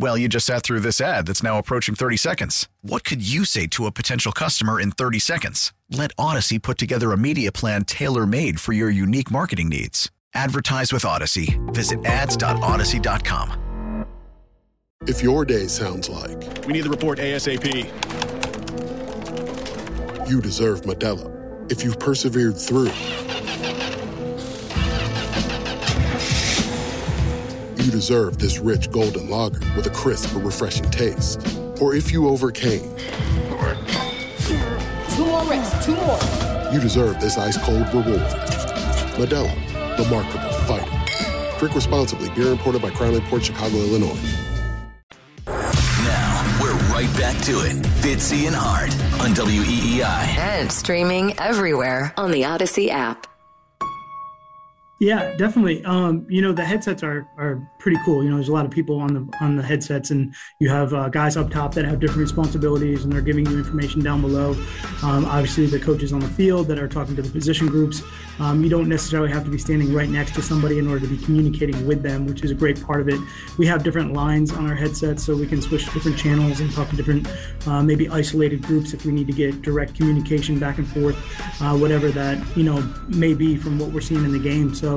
Well, 0.00 0.16
you 0.16 0.28
just 0.28 0.46
sat 0.46 0.62
through 0.62 0.80
this 0.80 1.00
ad 1.00 1.26
that's 1.26 1.42
now 1.42 1.58
approaching 1.58 1.96
30 1.96 2.16
seconds. 2.16 2.68
What 2.82 3.04
could 3.04 3.20
you 3.20 3.44
say 3.44 3.66
to 3.68 3.86
a 3.86 3.90
potential 3.90 4.30
customer 4.30 4.80
in 4.80 4.92
30 4.92 5.18
seconds? 5.18 5.72
Let 5.90 6.14
Audacy 6.16 6.62
put 6.62 6.78
together 6.78 7.10
a 7.12 7.16
media 7.16 7.50
plan 7.50 7.84
tailor 7.84 8.24
made 8.24 8.60
for 8.60 8.72
your 8.72 8.90
unique 8.90 9.30
marketing 9.30 9.68
needs. 9.68 10.08
Advertise 10.34 10.92
with 10.92 11.02
Audacy. 11.02 11.58
Visit 11.74 12.04
ads.audacy.com. 12.04 14.04
If 15.02 15.22
your 15.22 15.44
day 15.44 15.66
sounds 15.68 16.08
like 16.08 16.66
We 16.66 16.74
need 16.74 16.82
the 16.82 16.90
report 16.90 17.18
ASAP. 17.18 17.88
you 20.28 20.40
deserve 20.40 20.82
Modelo, 20.82 21.72
if 21.72 21.82
you've 21.82 21.98
persevered 21.98 22.56
through, 22.56 22.90
you 27.98 28.02
deserve 28.02 28.38
this 28.38 28.60
rich 28.60 28.92
golden 28.92 29.28
lager 29.28 29.58
with 29.74 29.84
a 29.86 29.90
crisp 29.90 30.32
but 30.32 30.44
refreshing 30.44 30.88
taste. 30.88 31.40
Or 31.80 31.96
if 31.96 32.12
you 32.12 32.28
overcame, 32.28 32.94
Two 35.16 35.26
more 35.26 35.42
reps, 35.50 35.84
two 35.84 35.96
more. 35.96 36.72
you 36.72 36.78
deserve 36.78 37.20
this 37.20 37.36
ice 37.36 37.58
cold 37.64 37.88
reward. 37.88 38.20
Modelo, 39.18 39.52
the 39.96 40.04
Markable 40.08 40.52
Fighter. 40.68 41.58
Drink 41.58 41.74
responsibly. 41.74 42.30
Beer 42.36 42.52
imported 42.52 42.80
by 42.82 42.90
Crown 42.90 43.20
Port 43.22 43.44
Chicago, 43.44 43.76
Illinois. 43.78 44.16
Now, 45.48 46.58
we're 46.62 46.74
right 46.94 47.12
back 47.18 47.36
to 47.46 47.58
it. 47.66 47.84
Fitzy 48.00 48.46
and 48.46 48.54
Hart 48.56 48.92
on 49.20 49.34
WEEI. 49.34 50.04
And 50.38 50.70
streaming 50.70 51.36
everywhere 51.40 52.14
on 52.16 52.30
the 52.30 52.42
Audacy 52.42 52.90
app. 52.90 53.26
Yeah, 55.00 55.36
definitely. 55.36 55.84
Um, 55.84 56.26
you 56.28 56.42
know, 56.42 56.52
the 56.52 56.64
headsets 56.64 57.04
are 57.04 57.28
are 57.36 57.70
pretty 57.78 57.98
cool. 58.04 58.24
You 58.24 58.30
know, 58.30 58.36
there's 58.36 58.48
a 58.48 58.52
lot 58.52 58.64
of 58.64 58.72
people 58.72 58.98
on 58.98 59.14
the 59.14 59.36
on 59.40 59.54
the 59.54 59.62
headsets, 59.62 60.10
and 60.10 60.34
you 60.58 60.68
have 60.70 60.92
uh, 60.92 61.08
guys 61.08 61.36
up 61.36 61.50
top 61.50 61.72
that 61.74 61.84
have 61.84 62.00
different 62.00 62.22
responsibilities, 62.22 63.04
and 63.04 63.12
they're 63.12 63.20
giving 63.20 63.46
you 63.46 63.58
information 63.58 64.00
down 64.02 64.20
below. 64.20 64.56
Um, 65.04 65.24
obviously, 65.26 65.66
the 65.66 65.78
coaches 65.78 66.12
on 66.12 66.18
the 66.18 66.28
field 66.28 66.66
that 66.68 66.80
are 66.80 66.88
talking 66.88 67.14
to 67.14 67.22
the 67.22 67.30
position 67.30 67.68
groups. 67.68 68.02
Um, 68.40 68.62
you 68.62 68.70
don't 68.70 68.88
necessarily 68.88 69.30
have 69.30 69.44
to 69.44 69.50
be 69.50 69.58
standing 69.58 69.92
right 69.92 70.08
next 70.08 70.34
to 70.34 70.42
somebody 70.42 70.78
in 70.78 70.88
order 70.88 71.00
to 71.00 71.08
be 71.08 71.22
communicating 71.24 71.86
with 71.86 72.02
them, 72.02 72.26
which 72.26 72.42
is 72.42 72.50
a 72.50 72.54
great 72.54 72.80
part 72.82 73.00
of 73.00 73.08
it. 73.08 73.20
We 73.56 73.66
have 73.66 73.82
different 73.84 74.12
lines 74.12 74.52
on 74.52 74.66
our 74.66 74.76
headsets, 74.76 75.24
so 75.24 75.36
we 75.36 75.46
can 75.46 75.62
switch 75.62 75.86
to 75.86 75.90
different 75.92 76.18
channels 76.18 76.60
and 76.60 76.72
talk 76.72 76.88
to 76.90 76.96
different, 76.96 77.28
uh, 77.66 77.82
maybe 77.82 78.08
isolated 78.08 78.62
groups 78.62 78.94
if 78.94 79.04
we 79.04 79.12
need 79.12 79.28
to 79.28 79.32
get 79.32 79.62
direct 79.62 79.94
communication 79.96 80.58
back 80.58 80.78
and 80.78 80.88
forth, 80.88 81.16
uh, 81.62 81.76
whatever 81.76 82.10
that 82.10 82.38
you 82.56 82.64
know 82.64 82.80
may 83.08 83.34
be 83.34 83.56
from 83.56 83.78
what 83.78 83.90
we're 83.90 84.00
seeing 84.00 84.24
in 84.24 84.32
the 84.32 84.38
game. 84.38 84.74
So 84.74 84.87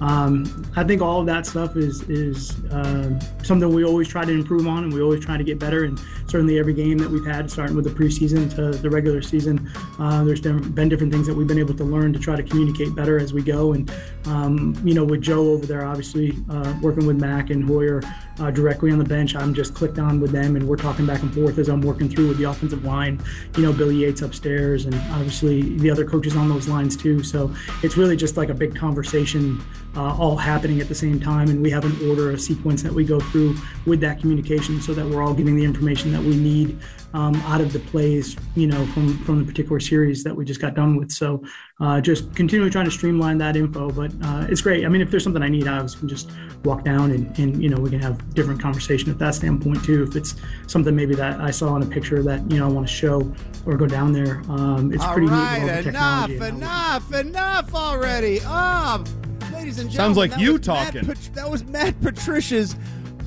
um, 0.00 0.64
I 0.76 0.84
think 0.84 1.00
all 1.02 1.20
of 1.20 1.26
that 1.26 1.46
stuff 1.46 1.76
is 1.76 2.02
is 2.08 2.64
uh, 2.66 3.18
something 3.42 3.68
we 3.72 3.84
always 3.84 4.08
try 4.08 4.24
to 4.24 4.32
improve 4.32 4.66
on, 4.66 4.84
and 4.84 4.92
we 4.92 5.00
always 5.00 5.24
try 5.24 5.36
to 5.36 5.44
get 5.44 5.58
better. 5.58 5.84
And 5.84 5.98
certainly 6.26 6.58
every 6.58 6.74
game 6.74 6.98
that 6.98 7.10
we've 7.10 7.24
had, 7.24 7.50
starting 7.50 7.76
with 7.76 7.84
the 7.84 7.90
preseason 7.90 8.52
to 8.56 8.76
the 8.76 8.90
regular 8.90 9.22
season, 9.22 9.70
uh, 9.98 10.24
there's 10.24 10.40
been 10.40 10.88
different 10.88 11.12
things 11.12 11.26
that 11.26 11.34
we've 11.34 11.46
been 11.46 11.58
able 11.58 11.74
to 11.74 11.84
learn 11.84 12.12
to 12.12 12.18
try 12.18 12.36
to 12.36 12.42
communicate 12.42 12.94
better 12.94 13.18
as 13.18 13.32
we 13.32 13.42
go. 13.42 13.72
And 13.74 13.90
um, 14.26 14.76
you 14.84 14.94
know, 14.94 15.04
with 15.04 15.22
Joe 15.22 15.52
over 15.52 15.66
there, 15.66 15.84
obviously 15.84 16.36
uh, 16.50 16.74
working 16.82 17.06
with 17.06 17.20
Mac 17.20 17.50
and 17.50 17.64
Hoyer 17.64 18.02
uh, 18.40 18.50
directly 18.50 18.90
on 18.90 18.98
the 18.98 19.04
bench, 19.04 19.36
I'm 19.36 19.54
just 19.54 19.74
clicked 19.74 19.98
on 19.98 20.20
with 20.20 20.32
them, 20.32 20.56
and 20.56 20.66
we're 20.66 20.76
talking 20.76 21.06
back 21.06 21.22
and 21.22 21.32
forth 21.32 21.58
as 21.58 21.68
I'm 21.68 21.80
working 21.80 22.08
through 22.08 22.28
with 22.28 22.38
the 22.38 22.44
offensive 22.44 22.84
line. 22.84 23.22
You 23.56 23.62
know, 23.64 23.72
Billy 23.72 23.96
Yates 23.96 24.22
upstairs, 24.22 24.86
and 24.86 24.94
obviously 25.12 25.76
the 25.78 25.90
other 25.90 26.04
coaches 26.04 26.36
on 26.36 26.48
those 26.48 26.68
lines 26.68 26.96
too. 26.96 27.22
So 27.22 27.54
it's 27.82 27.96
really 27.96 28.16
just 28.16 28.36
like 28.36 28.48
a 28.48 28.54
big 28.54 28.74
conversation 28.74 29.33
uh, 29.96 30.16
all 30.18 30.36
happening 30.36 30.80
at 30.80 30.88
the 30.88 30.94
same 30.94 31.20
time, 31.20 31.48
and 31.48 31.62
we 31.62 31.70
have 31.70 31.84
an 31.84 32.08
order, 32.08 32.32
a 32.32 32.38
sequence 32.38 32.82
that 32.82 32.92
we 32.92 33.04
go 33.04 33.20
through 33.20 33.56
with 33.86 34.00
that 34.00 34.20
communication, 34.20 34.80
so 34.80 34.92
that 34.94 35.06
we're 35.06 35.22
all 35.22 35.34
getting 35.34 35.56
the 35.56 35.64
information 35.64 36.12
that 36.12 36.22
we 36.22 36.36
need 36.36 36.78
um, 37.14 37.36
out 37.42 37.60
of 37.60 37.72
the 37.72 37.78
plays, 37.78 38.36
you 38.56 38.66
know, 38.66 38.84
from 38.86 39.16
from 39.24 39.38
the 39.38 39.44
particular 39.44 39.78
series 39.78 40.24
that 40.24 40.34
we 40.34 40.44
just 40.44 40.60
got 40.60 40.74
done 40.74 40.96
with. 40.96 41.12
So 41.12 41.44
uh, 41.80 42.00
just 42.00 42.34
continually 42.34 42.70
trying 42.70 42.86
to 42.86 42.90
streamline 42.90 43.38
that 43.38 43.56
info, 43.56 43.90
but 43.90 44.12
uh, 44.22 44.46
it's 44.48 44.60
great. 44.60 44.84
I 44.84 44.88
mean, 44.88 45.00
if 45.00 45.10
there's 45.10 45.22
something 45.22 45.42
I 45.42 45.48
need, 45.48 45.68
I 45.68 45.76
obviously 45.76 46.00
can 46.00 46.08
just 46.08 46.30
walk 46.64 46.82
down 46.82 47.12
and, 47.12 47.38
and 47.38 47.62
you 47.62 47.68
know 47.68 47.76
we 47.76 47.90
can 47.90 48.00
have 48.00 48.34
different 48.34 48.60
conversation 48.60 49.10
at 49.10 49.18
that 49.18 49.36
standpoint 49.36 49.84
too. 49.84 50.02
If 50.02 50.16
it's 50.16 50.34
something 50.66 50.94
maybe 50.94 51.14
that 51.14 51.40
I 51.40 51.50
saw 51.50 51.76
in 51.76 51.82
a 51.82 51.86
picture 51.86 52.22
that 52.24 52.50
you 52.50 52.58
know 52.58 52.68
I 52.68 52.72
want 52.72 52.86
to 52.86 52.92
show 52.92 53.32
or 53.64 53.76
go 53.76 53.86
down 53.86 54.12
there, 54.12 54.42
um, 54.48 54.92
it's 54.92 55.04
All 55.04 55.12
pretty 55.12 55.28
right, 55.28 55.62
neat. 55.62 55.70
all 55.70 56.24
enough, 56.24 56.30
enough, 56.30 57.14
enough 57.14 57.74
already. 57.74 58.40
Um, 58.40 59.04
ladies 59.54 59.78
and 59.78 59.92
Sounds 59.92 60.16
like 60.16 60.36
you 60.38 60.58
talking. 60.58 61.04
Pat- 61.06 61.30
that 61.34 61.50
was 61.50 61.64
Matt 61.64 62.00
Patricia's 62.00 62.74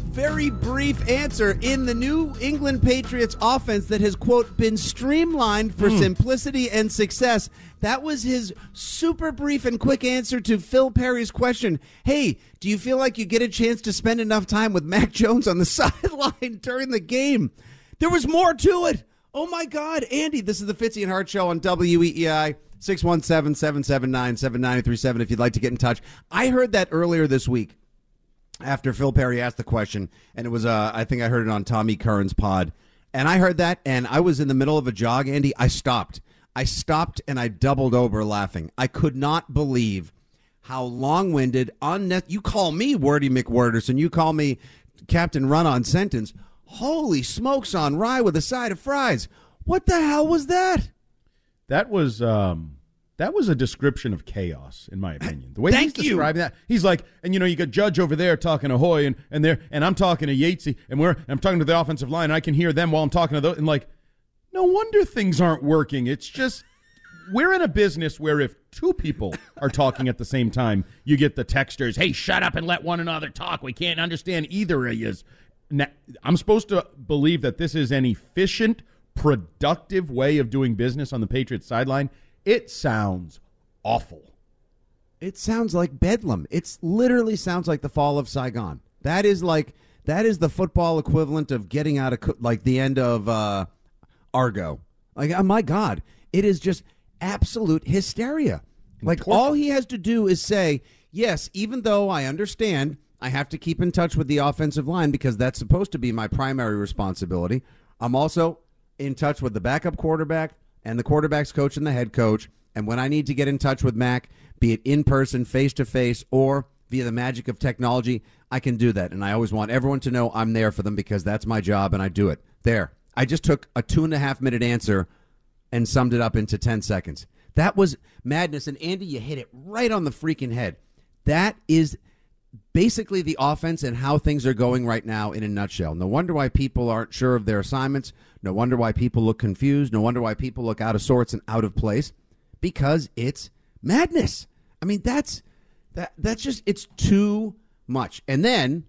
very 0.10 0.50
brief 0.50 1.08
answer 1.08 1.60
in 1.62 1.86
the 1.86 1.94
New 1.94 2.34
England 2.42 2.82
Patriots 2.82 3.36
offense 3.40 3.86
that 3.86 4.02
has 4.02 4.16
quote 4.16 4.58
been 4.58 4.76
streamlined 4.76 5.76
for 5.76 5.90
Hmm. 5.90 5.98
simplicity 6.00 6.70
and 6.72 6.92
success. 6.92 7.50
That 7.82 8.02
was 8.02 8.24
his 8.24 8.52
super 8.74 9.32
brief 9.32 9.64
and 9.66 9.80
quick 9.80 10.04
answer 10.04 10.40
to 10.40 10.58
Phil 10.58 10.90
Perry's 10.90 11.30
question. 11.30 11.80
Hey, 12.04 12.40
do 12.60 12.68
you 12.68 12.80
feel 12.80 12.98
like 12.98 13.20
you 13.20 13.26
get 13.26 13.44
a 13.44 13.48
chance 13.48 13.80
to 13.82 13.94
spend 13.94 14.20
enough 14.20 14.48
time 14.48 14.74
with 14.74 14.84
Mac 14.84 15.12
Jones 15.12 15.48
on 15.48 15.60
the 15.60 15.66
sideline 15.66 16.60
during 16.62 16.90
the 16.90 17.00
game? 17.00 17.52
There 18.00 18.10
was 18.10 18.28
more 18.28 18.54
to 18.56 18.86
it. 18.88 19.04
Oh 19.36 19.46
my 19.46 19.66
God, 19.66 20.04
Andy, 20.06 20.42
this 20.42 20.60
is 20.62 20.66
the 20.66 20.74
Fitzy 20.74 21.04
and 21.04 21.12
Hart 21.12 21.30
Show 21.30 21.50
on 21.50 21.60
WEEI. 21.60 22.56
617 22.80 23.56
779 23.56 24.38
7937 24.38 25.22
if 25.22 25.30
you'd 25.30 25.40
like 25.40 25.54
to 25.54 25.60
get 25.60 25.72
in 25.72 25.78
touch. 25.78 26.02
I 26.32 26.50
heard 26.50 26.72
that 26.74 26.90
earlier 26.92 27.28
this 27.28 27.48
week 27.48 27.76
after 28.62 28.94
Phil 28.94 29.14
Perry 29.14 29.42
asked 29.42 29.58
the 29.58 29.64
question, 29.64 30.10
and 30.36 30.46
it 30.46 30.50
was, 30.50 30.66
uh, 30.66 30.92
I 30.94 31.04
think 31.04 31.22
I 31.22 31.30
heard 31.30 31.48
it 31.48 31.52
on 31.52 31.64
Tommy 31.64 31.96
Curran's 31.96 32.34
pod. 32.34 32.72
And 33.14 33.28
I 33.28 33.38
heard 33.38 33.58
that, 33.58 33.80
and 33.86 34.06
I 34.08 34.20
was 34.20 34.40
in 34.40 34.48
the 34.48 34.54
middle 34.54 34.78
of 34.78 34.88
a 34.88 34.92
jog, 34.92 35.28
Andy. 35.28 35.54
I 35.58 35.68
stopped. 35.68 36.22
I 36.56 36.64
stopped 36.64 37.22
and 37.28 37.40
I 37.40 37.48
doubled 37.48 37.94
over 37.94 38.24
laughing. 38.24 38.72
I 38.78 38.88
could 38.88 39.16
not 39.16 39.54
believe 39.54 40.12
how 40.62 40.84
long 40.84 41.32
winded, 41.32 41.72
unne- 41.82 42.24
you 42.28 42.42
call 42.42 42.72
me 42.72 42.96
Wordy 42.96 43.30
McWorderson, 43.30 43.98
you 43.98 44.10
call 44.10 44.34
me 44.34 44.58
Captain 45.08 45.48
Run 45.48 45.66
on 45.66 45.84
Sentence. 45.84 46.34
Holy 46.66 47.24
smokes 47.24 47.74
on 47.74 47.96
rye 47.96 48.22
with 48.22 48.36
a 48.36 48.42
side 48.42 48.72
of 48.72 48.80
fries. 48.80 49.28
What 49.64 49.86
the 49.86 50.02
hell 50.02 50.28
was 50.28 50.48
that? 50.48 50.90
That 51.70 51.90
was 51.90 52.22
um, 52.22 52.78
That 53.18 53.34
was 53.34 53.50
a 53.50 53.56
description 53.56 54.14
of 54.14 54.26
chaos, 54.26 54.90
in 54.92 55.00
my 55.00 55.16
opinion. 55.16 55.54
The 55.54 55.62
way 55.62 55.72
Thank 55.72 55.98
he's 55.98 56.06
you. 56.06 56.12
describing 56.12 56.40
that, 56.40 56.54
he's 56.68 56.84
like, 56.84 57.04
and 57.24 57.34
you 57.34 57.40
know, 57.40 57.46
you 57.46 57.56
got 57.56 57.72
Judge 57.72 58.00
over 58.00 58.16
there 58.16 58.38
talking 58.38 58.70
to 58.70 58.78
Hoy, 58.78 59.06
and 59.06 59.16
and 59.32 59.44
there, 59.44 59.60
and 59.72 59.84
I'm 59.84 59.96
talking 59.96 60.28
to 60.28 60.36
Yatesy, 60.36 60.76
and 60.90 61.00
we're, 61.00 61.12
and 61.12 61.26
I'm 61.28 61.40
talking 61.40 61.60
to 61.60 61.66
the 61.66 61.78
offensive 61.80 62.10
line, 62.10 62.26
and 62.26 62.34
I 62.34 62.40
can 62.40 62.54
hear 62.54 62.72
them 62.72 62.92
while 62.92 63.04
I'm 63.04 63.10
talking 63.10 63.36
to 63.36 63.42
those, 63.42 63.58
and 63.58 63.66
like, 63.68 63.88
no 64.54 64.64
wonder 64.64 65.04
things 65.04 65.42
aren't 65.42 65.64
working. 65.64 66.08
It's 66.08 66.28
just 66.28 66.64
we're 67.34 67.54
in 67.54 67.62
a 67.62 67.68
business 67.68 68.20
where 68.20 68.40
if 68.40 68.56
two 68.72 68.94
people 68.94 69.36
are 69.62 69.70
talking 69.70 70.08
at 70.08 70.18
the 70.18 70.26
same 70.26 70.50
time, 70.50 70.86
you 71.04 71.18
get 71.18 71.36
the 71.36 71.44
texters, 71.44 71.98
"Hey, 71.98 72.14
shut 72.14 72.44
up 72.44 72.56
and 72.56 72.66
let 72.66 72.84
one 72.84 73.00
another 73.02 73.30
talk. 73.30 73.62
We 73.62 73.74
can't 73.74 74.00
understand 74.00 74.48
either 74.50 74.88
of 74.88 74.94
yous." 74.94 75.24
Now, 75.70 75.88
I'm 76.24 76.38
supposed 76.38 76.70
to 76.70 76.88
believe 77.08 77.42
that 77.42 77.58
this 77.58 77.76
is 77.76 77.92
an 77.92 78.06
efficient, 78.06 78.84
productive 79.18 80.10
way 80.10 80.38
of 80.38 80.50
doing 80.50 80.76
business 80.76 81.12
on 81.12 81.22
the 81.22 81.28
Patriots 81.28 81.68
sideline. 81.68 82.10
It 82.46 82.70
sounds 82.70 83.40
awful. 83.84 84.32
It 85.20 85.38
sounds 85.38 85.74
like 85.74 86.00
bedlam. 86.00 86.46
It's 86.50 86.78
literally 86.82 87.36
sounds 87.36 87.68
like 87.68 87.82
the 87.82 87.90
fall 87.90 88.20
of 88.20 88.30
Saigon. 88.30 88.82
That 89.02 89.26
is 89.26 89.44
like 89.44 89.74
that 90.06 90.26
is 90.26 90.38
the 90.38 90.50
football 90.50 91.00
equivalent 91.00 91.52
of 91.52 91.68
getting 91.68 91.98
out 91.98 92.14
of 92.14 92.20
co- 92.22 92.36
like 92.40 92.64
the 92.64 92.80
end 92.80 93.00
of 93.00 93.28
uh, 93.28 93.66
Argo. 94.34 94.80
Like 95.16 95.32
oh 95.32 95.44
my 95.44 95.62
god, 95.62 96.04
it 96.32 96.46
is 96.46 96.60
just 96.60 96.84
absolute 97.20 97.88
hysteria. 97.88 98.62
Like 99.02 99.28
all 99.28 99.54
he 99.54 99.70
has 99.70 99.86
to 99.88 99.98
do 99.98 100.28
is 100.28 100.42
say, 100.42 100.82
"Yes, 101.12 101.50
even 101.54 101.82
though 101.82 102.10
I 102.10 102.26
understand 102.26 102.98
I 103.20 103.30
have 103.30 103.50
to 103.50 103.58
keep 103.58 103.82
in 103.82 103.92
touch 103.92 104.16
with 104.16 104.28
the 104.28 104.38
offensive 104.38 104.88
line 104.88 105.12
because 105.12 105.38
that's 105.38 105.58
supposed 105.58 105.92
to 105.94 106.00
be 106.00 106.12
my 106.12 106.28
primary 106.28 106.76
responsibility. 106.76 107.64
I'm 108.00 108.16
also 108.16 108.60
in 109.00 109.16
touch 109.16 109.42
with 109.42 109.54
the 109.54 109.62
backup 109.62 109.98
quarterback 109.98 110.54
and 110.84 110.98
the 110.98 111.04
quarterback's 111.04 111.52
coach 111.52 111.78
and 111.78 111.86
the 111.86 111.92
head 111.92 112.14
coach. 112.14 112.50
And 112.76 112.88
when 112.88 113.00
I 113.00 113.08
need 113.08 113.28
to 113.28 113.34
get 113.34 113.48
in 113.48 113.58
touch 113.58 113.84
with 113.84 113.96
Mac, 113.96 114.30
be 114.60 114.74
it 114.74 114.82
in 114.86 115.04
person, 115.04 115.46
face 115.46 115.74
to 115.74 115.86
face, 115.86 116.24
or 116.32 116.68
via 116.90 117.04
the 117.04 117.12
magic 117.12 117.48
of 117.48 117.60
technology, 117.60 118.24
I 118.52 118.60
can 118.60 118.78
do 118.78 118.92
that. 118.94 119.12
And 119.12 119.24
I 119.24 119.34
always 119.34 119.52
want 119.52 119.72
everyone 119.72 120.00
to 120.02 120.12
know 120.12 120.32
I'm 120.34 120.54
there 120.54 120.72
for 120.72 120.84
them 120.84 120.96
because 120.96 121.24
that's 121.24 121.46
my 121.46 121.62
job 121.62 121.94
and 121.94 122.02
I 122.02 122.10
do 122.10 122.30
it. 122.30 122.42
There. 122.64 122.94
I 123.16 123.26
just 123.26 123.44
took 123.44 123.68
a 123.76 123.82
two 123.82 124.04
and 124.04 124.14
a 124.14 124.20
half 124.20 124.42
minute 124.42 124.62
answer 124.62 125.08
and 125.72 125.88
summed 125.88 126.14
it 126.14 126.22
up 126.22 126.36
into 126.36 126.58
10 126.58 126.82
seconds. 126.82 127.26
That 127.56 127.76
was 127.76 127.98
madness. 128.24 128.68
And 128.68 128.82
Andy, 128.82 129.06
you 129.06 129.20
hit 129.20 129.40
it 129.40 129.50
right 129.52 129.92
on 129.92 130.04
the 130.04 130.12
freaking 130.12 130.54
head. 130.54 130.78
That 131.26 131.58
is 131.68 131.98
basically 132.74 133.22
the 133.22 133.38
offense 133.40 133.84
and 133.84 133.98
how 133.98 134.18
things 134.18 134.46
are 134.46 134.54
going 134.54 134.86
right 134.86 135.06
now 135.06 135.32
in 135.32 135.44
a 135.44 135.48
nutshell. 135.48 135.96
No 135.96 136.08
wonder 136.08 136.34
why 136.34 136.50
people 136.50 136.90
aren't 136.90 137.14
sure 137.14 137.36
of 137.36 137.46
their 137.46 137.60
assignments. 137.60 138.14
No 138.44 138.54
wonder 138.54 138.78
why 138.78 138.92
people 138.92 139.24
look 139.24 139.40
confused. 139.40 139.92
No 139.92 140.02
wonder 140.02 140.22
why 140.22 140.34
people 140.34 140.64
look 140.64 140.82
out 140.82 140.96
of 140.96 141.02
sorts 141.02 141.34
and 141.34 141.42
out 141.48 141.64
of 141.64 141.76
place 141.76 142.14
because 142.62 143.10
it's 143.16 143.50
madness. 143.82 144.48
I 144.82 144.86
mean, 144.86 145.02
that's 145.04 145.42
that 145.94 146.14
that's 146.18 146.44
just 146.44 146.64
it's 146.66 146.88
too 146.98 147.56
much. 147.88 148.22
And 148.28 148.46
then 148.46 148.86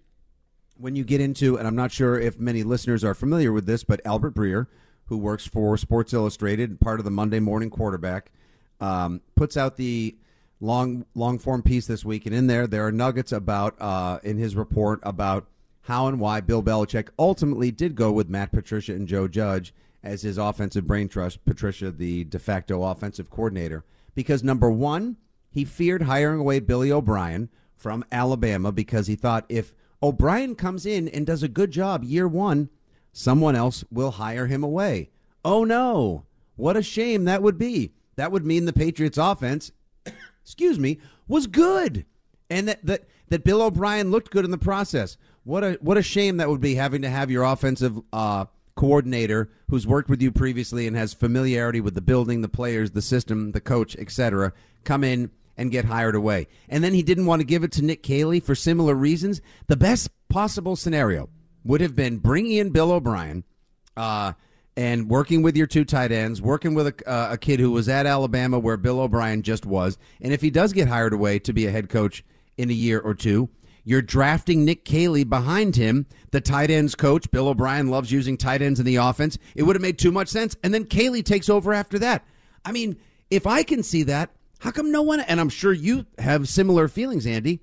when 0.77 0.95
you 0.95 1.03
get 1.03 1.21
into 1.21 1.57
and 1.57 1.67
I'm 1.67 1.75
not 1.75 1.91
sure 1.91 2.19
if 2.19 2.39
many 2.39 2.63
listeners 2.63 3.03
are 3.03 3.15
familiar 3.15 3.51
with 3.51 3.65
this, 3.65 3.83
but 3.83 4.01
Albert 4.05 4.35
Breer, 4.35 4.67
who 5.05 5.17
works 5.17 5.47
for 5.47 5.77
Sports 5.77 6.13
Illustrated, 6.13 6.69
and 6.69 6.79
part 6.79 6.99
of 6.99 7.05
the 7.05 7.11
Monday 7.11 7.39
Morning 7.39 7.69
Quarterback, 7.69 8.31
um, 8.79 9.21
puts 9.35 9.57
out 9.57 9.77
the 9.77 10.15
long 10.59 11.05
long 11.15 11.39
form 11.39 11.61
piece 11.61 11.87
this 11.87 12.03
week, 12.05 12.25
and 12.25 12.35
in 12.35 12.47
there 12.47 12.67
there 12.67 12.85
are 12.85 12.91
nuggets 12.91 13.31
about 13.31 13.75
uh, 13.79 14.19
in 14.23 14.37
his 14.37 14.55
report 14.55 14.99
about 15.03 15.47
how 15.81 16.07
and 16.07 16.19
why 16.19 16.41
Bill 16.41 16.61
Belichick 16.61 17.09
ultimately 17.17 17.71
did 17.71 17.95
go 17.95 18.11
with 18.11 18.29
Matt 18.29 18.51
Patricia 18.51 18.93
and 18.93 19.07
Joe 19.07 19.27
Judge 19.27 19.73
as 20.03 20.21
his 20.21 20.37
offensive 20.37 20.87
brain 20.87 21.09
trust. 21.09 21.43
Patricia, 21.45 21.91
the 21.91 22.23
de 22.25 22.39
facto 22.39 22.83
offensive 22.83 23.29
coordinator, 23.29 23.83
because 24.15 24.43
number 24.43 24.69
one, 24.69 25.17
he 25.49 25.65
feared 25.65 26.03
hiring 26.03 26.39
away 26.39 26.59
Billy 26.59 26.91
O'Brien 26.91 27.49
from 27.75 28.05
Alabama 28.11 28.71
because 28.71 29.07
he 29.07 29.15
thought 29.15 29.45
if 29.49 29.73
O'Brien 30.03 30.55
comes 30.55 30.85
in 30.85 31.07
and 31.07 31.25
does 31.25 31.43
a 31.43 31.47
good 31.47 31.71
job 31.71 32.03
year 32.03 32.27
one, 32.27 32.69
someone 33.11 33.55
else 33.55 33.83
will 33.89 34.11
hire 34.11 34.47
him 34.47 34.63
away. 34.63 35.09
Oh 35.43 35.63
no! 35.63 36.25
What 36.55 36.77
a 36.77 36.83
shame 36.83 37.23
that 37.23 37.41
would 37.41 37.57
be. 37.57 37.93
That 38.17 38.33
would 38.33 38.45
mean 38.45 38.65
the 38.65 38.73
Patriots 38.73 39.17
offense 39.17 39.71
excuse 40.49 40.79
me, 40.79 40.97
was 41.27 41.45
good, 41.45 42.05
and 42.49 42.67
that 42.67 42.83
that 42.83 43.03
that 43.29 43.43
Bill 43.43 43.61
O'Brien 43.61 44.09
looked 44.09 44.31
good 44.31 44.45
in 44.45 44.51
the 44.51 44.57
process. 44.57 45.15
What 45.43 45.63
a 45.63 45.77
what 45.79 45.97
a 45.97 46.01
shame 46.01 46.37
that 46.37 46.49
would 46.49 46.59
be 46.59 46.73
having 46.73 47.03
to 47.03 47.09
have 47.09 47.29
your 47.29 47.43
offensive 47.43 47.99
uh, 48.11 48.45
coordinator 48.75 49.51
who's 49.69 49.85
worked 49.85 50.09
with 50.09 50.23
you 50.23 50.31
previously 50.31 50.87
and 50.87 50.97
has 50.97 51.13
familiarity 51.13 51.81
with 51.81 51.93
the 51.93 52.01
building, 52.01 52.41
the 52.41 52.49
players, 52.49 52.91
the 52.91 53.01
system, 53.01 53.51
the 53.51 53.61
coach, 53.61 53.95
etc., 53.97 54.51
come 54.83 55.03
in 55.03 55.29
and 55.55 55.69
get 55.69 55.85
hired 55.85 56.15
away. 56.15 56.47
And 56.67 56.83
then 56.83 56.95
he 56.95 57.03
didn't 57.03 57.27
want 57.27 57.41
to 57.41 57.45
give 57.45 57.63
it 57.63 57.71
to 57.73 57.83
Nick 57.83 58.01
Caley 58.01 58.39
for 58.39 58.55
similar 58.55 58.95
reasons. 58.95 59.41
The 59.67 59.77
best 59.77 60.09
possible 60.29 60.75
scenario 60.75 61.29
would 61.63 61.81
have 61.81 61.95
been 61.95 62.17
bringing 62.17 62.53
in 62.53 62.71
Bill 62.71 62.91
O'Brien. 62.91 63.43
Uh, 63.95 64.33
and 64.79 65.09
working 65.09 65.41
with 65.41 65.57
your 65.57 65.67
two 65.67 65.83
tight 65.83 66.09
ends, 66.09 66.41
working 66.41 66.73
with 66.73 66.87
a, 66.87 67.09
uh, 67.09 67.33
a 67.33 67.37
kid 67.37 67.59
who 67.59 67.69
was 67.69 67.89
at 67.89 68.05
Alabama 68.05 68.57
where 68.57 68.77
Bill 68.77 69.01
O'Brien 69.01 69.41
just 69.41 69.65
was, 69.65 69.97
and 70.21 70.31
if 70.31 70.39
he 70.39 70.49
does 70.49 70.71
get 70.71 70.87
hired 70.87 71.11
away 71.11 71.37
to 71.39 71.51
be 71.51 71.67
a 71.67 71.71
head 71.71 71.89
coach 71.89 72.23
in 72.57 72.69
a 72.69 72.73
year 72.73 72.97
or 72.97 73.13
two, 73.13 73.49
you're 73.83 74.01
drafting 74.01 74.63
Nick 74.63 74.85
Caley 74.85 75.25
behind 75.25 75.75
him, 75.75 76.05
the 76.31 76.39
tight 76.39 76.71
ends 76.71 76.95
coach. 76.95 77.29
Bill 77.29 77.49
O'Brien 77.49 77.89
loves 77.89 78.09
using 78.09 78.37
tight 78.37 78.61
ends 78.61 78.79
in 78.79 78.85
the 78.85 78.95
offense. 78.95 79.37
It 79.53 79.63
would 79.63 79.75
have 79.75 79.81
made 79.81 79.99
too 79.99 80.13
much 80.13 80.29
sense, 80.29 80.55
and 80.63 80.73
then 80.73 80.85
Caley 80.85 81.23
takes 81.23 81.49
over 81.49 81.73
after 81.73 81.99
that. 81.99 82.23
I 82.63 82.71
mean, 82.71 82.95
if 83.29 83.45
I 83.45 83.63
can 83.63 83.83
see 83.83 84.03
that, 84.03 84.29
how 84.59 84.71
come 84.71 84.93
no 84.93 85.01
one? 85.01 85.19
And 85.19 85.41
I'm 85.41 85.49
sure 85.49 85.73
you 85.73 86.05
have 86.19 86.47
similar 86.47 86.87
feelings, 86.87 87.27
Andy. 87.27 87.59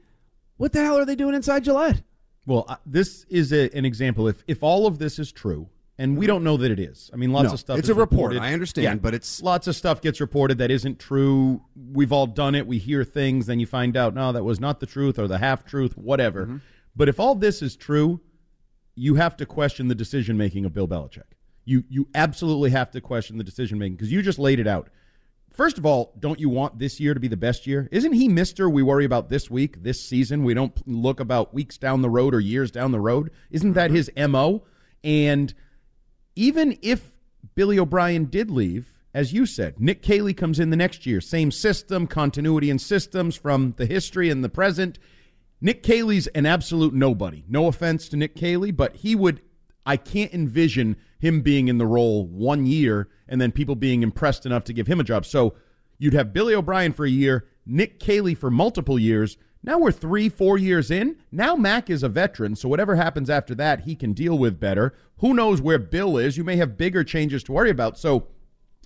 What 0.58 0.72
the 0.72 0.84
hell 0.84 0.98
are 0.98 1.06
they 1.06 1.16
doing 1.16 1.34
inside 1.34 1.64
Gillette? 1.64 2.02
Well, 2.44 2.66
uh, 2.68 2.76
this 2.84 3.24
is 3.30 3.54
a, 3.54 3.74
an 3.74 3.86
example. 3.86 4.28
If 4.28 4.44
if 4.46 4.62
all 4.62 4.86
of 4.86 4.98
this 4.98 5.18
is 5.18 5.32
true, 5.32 5.70
and 5.98 6.16
we 6.18 6.26
don't 6.26 6.44
know 6.44 6.56
that 6.58 6.70
it 6.70 6.78
is. 6.78 7.10
I 7.12 7.16
mean, 7.16 7.32
lots 7.32 7.48
No, 7.48 7.52
of 7.54 7.60
stuff. 7.60 7.78
it's 7.78 7.88
a 7.88 7.94
report. 7.94 8.32
reported. 8.32 8.42
I 8.42 8.52
understand, 8.52 8.84
Yeah, 8.84 8.94
but 8.96 9.14
it's- 9.14 9.40
lots 9.42 9.66
of 9.66 9.74
stuff 9.76 10.00
gets 10.02 10.20
reported 10.20 10.58
that 10.58 10.70
isn't 10.70 10.98
true. 10.98 11.62
We've 11.74 12.12
all 12.12 12.26
done 12.26 12.54
it. 12.54 12.66
We 12.66 12.78
hear 12.78 13.02
things, 13.04 13.46
then 13.46 13.60
you 13.60 13.66
find 13.66 13.96
out 13.96 14.14
no, 14.14 14.32
that 14.32 14.44
was 14.44 14.60
not 14.60 14.80
the 14.80 14.86
truth 14.86 15.18
or 15.18 15.26
the 15.26 15.38
half 15.38 15.64
truth, 15.64 15.96
whatever. 15.96 16.44
Mm-hmm. 16.44 16.56
But 16.94 17.08
if 17.08 17.18
all 17.20 17.34
this 17.34 17.62
is 17.62 17.76
true, 17.76 18.20
you 18.94 19.16
have 19.16 19.36
to 19.36 19.46
question 19.46 19.88
the 19.88 19.94
decision 19.94 20.36
making 20.36 20.64
of 20.64 20.72
Bill 20.72 20.88
Belichick. 20.88 21.22
You 21.64 21.84
you 21.88 22.08
absolutely 22.14 22.70
have 22.70 22.90
to 22.92 23.00
question 23.00 23.38
the 23.38 23.44
decision 23.44 23.78
making 23.78 23.96
because 23.96 24.12
you 24.12 24.22
just 24.22 24.38
laid 24.38 24.60
it 24.60 24.66
out. 24.66 24.88
First 25.52 25.78
of 25.78 25.86
all, 25.86 26.12
don't 26.18 26.38
you 26.38 26.48
want 26.50 26.78
this 26.78 27.00
year 27.00 27.12
to 27.14 27.20
be 27.20 27.28
the 27.28 27.36
best 27.36 27.66
year? 27.66 27.88
Isn't 27.90 28.12
he 28.12 28.28
Mister? 28.28 28.68
We 28.70 28.82
worry 28.82 29.04
about 29.04 29.28
this 29.30 29.50
week, 29.50 29.82
this 29.82 30.00
season. 30.00 30.44
We 30.44 30.54
don't 30.54 30.86
look 30.86 31.18
about 31.20 31.52
weeks 31.54 31.76
down 31.78 32.02
the 32.02 32.10
road 32.10 32.34
or 32.34 32.40
years 32.40 32.70
down 32.70 32.92
the 32.92 33.00
road. 33.00 33.30
Isn't 33.50 33.72
that 33.72 33.90
his 33.90 34.10
mo? 34.16 34.64
And 35.02 35.52
even 36.36 36.78
if 36.82 37.16
Billy 37.54 37.78
O'Brien 37.78 38.26
did 38.26 38.50
leave, 38.50 38.92
as 39.14 39.32
you 39.32 39.46
said, 39.46 39.80
Nick 39.80 40.02
Caley 40.02 40.34
comes 40.34 40.60
in 40.60 40.68
the 40.68 40.76
next 40.76 41.06
year. 41.06 41.22
Same 41.22 41.50
system, 41.50 42.06
continuity 42.06 42.68
in 42.68 42.78
systems 42.78 43.34
from 43.34 43.74
the 43.78 43.86
history 43.86 44.28
and 44.28 44.44
the 44.44 44.48
present. 44.50 44.98
Nick 45.60 45.82
Caley's 45.82 46.26
an 46.28 46.44
absolute 46.44 46.92
nobody. 46.92 47.42
No 47.48 47.66
offense 47.66 48.08
to 48.10 48.16
Nick 48.16 48.36
Caley, 48.36 48.70
but 48.70 48.96
he 48.96 49.14
would. 49.14 49.40
I 49.86 49.96
can't 49.96 50.34
envision 50.34 50.96
him 51.18 51.40
being 51.40 51.68
in 51.68 51.78
the 51.78 51.86
role 51.86 52.26
one 52.26 52.66
year 52.66 53.08
and 53.26 53.40
then 53.40 53.52
people 53.52 53.74
being 53.74 54.02
impressed 54.02 54.44
enough 54.44 54.64
to 54.64 54.74
give 54.74 54.86
him 54.86 55.00
a 55.00 55.04
job. 55.04 55.24
So 55.24 55.54
you'd 55.98 56.12
have 56.12 56.34
Billy 56.34 56.54
O'Brien 56.54 56.92
for 56.92 57.06
a 57.06 57.10
year, 57.10 57.46
Nick 57.64 57.98
Caley 57.98 58.34
for 58.34 58.50
multiple 58.50 58.98
years. 58.98 59.38
Now 59.66 59.78
we're 59.78 59.90
three, 59.92 60.28
four 60.28 60.56
years 60.56 60.90
in. 60.90 61.16
Now 61.32 61.56
Mac 61.56 61.90
is 61.90 62.02
a 62.04 62.08
veteran, 62.08 62.54
so 62.54 62.68
whatever 62.68 62.94
happens 62.94 63.28
after 63.28 63.54
that, 63.56 63.80
he 63.80 63.96
can 63.96 64.12
deal 64.12 64.38
with 64.38 64.60
better. 64.60 64.94
Who 65.18 65.34
knows 65.34 65.60
where 65.60 65.78
Bill 65.78 66.16
is? 66.16 66.36
You 66.36 66.44
may 66.44 66.56
have 66.56 66.78
bigger 66.78 67.02
changes 67.02 67.42
to 67.44 67.52
worry 67.52 67.70
about. 67.70 67.98
So 67.98 68.28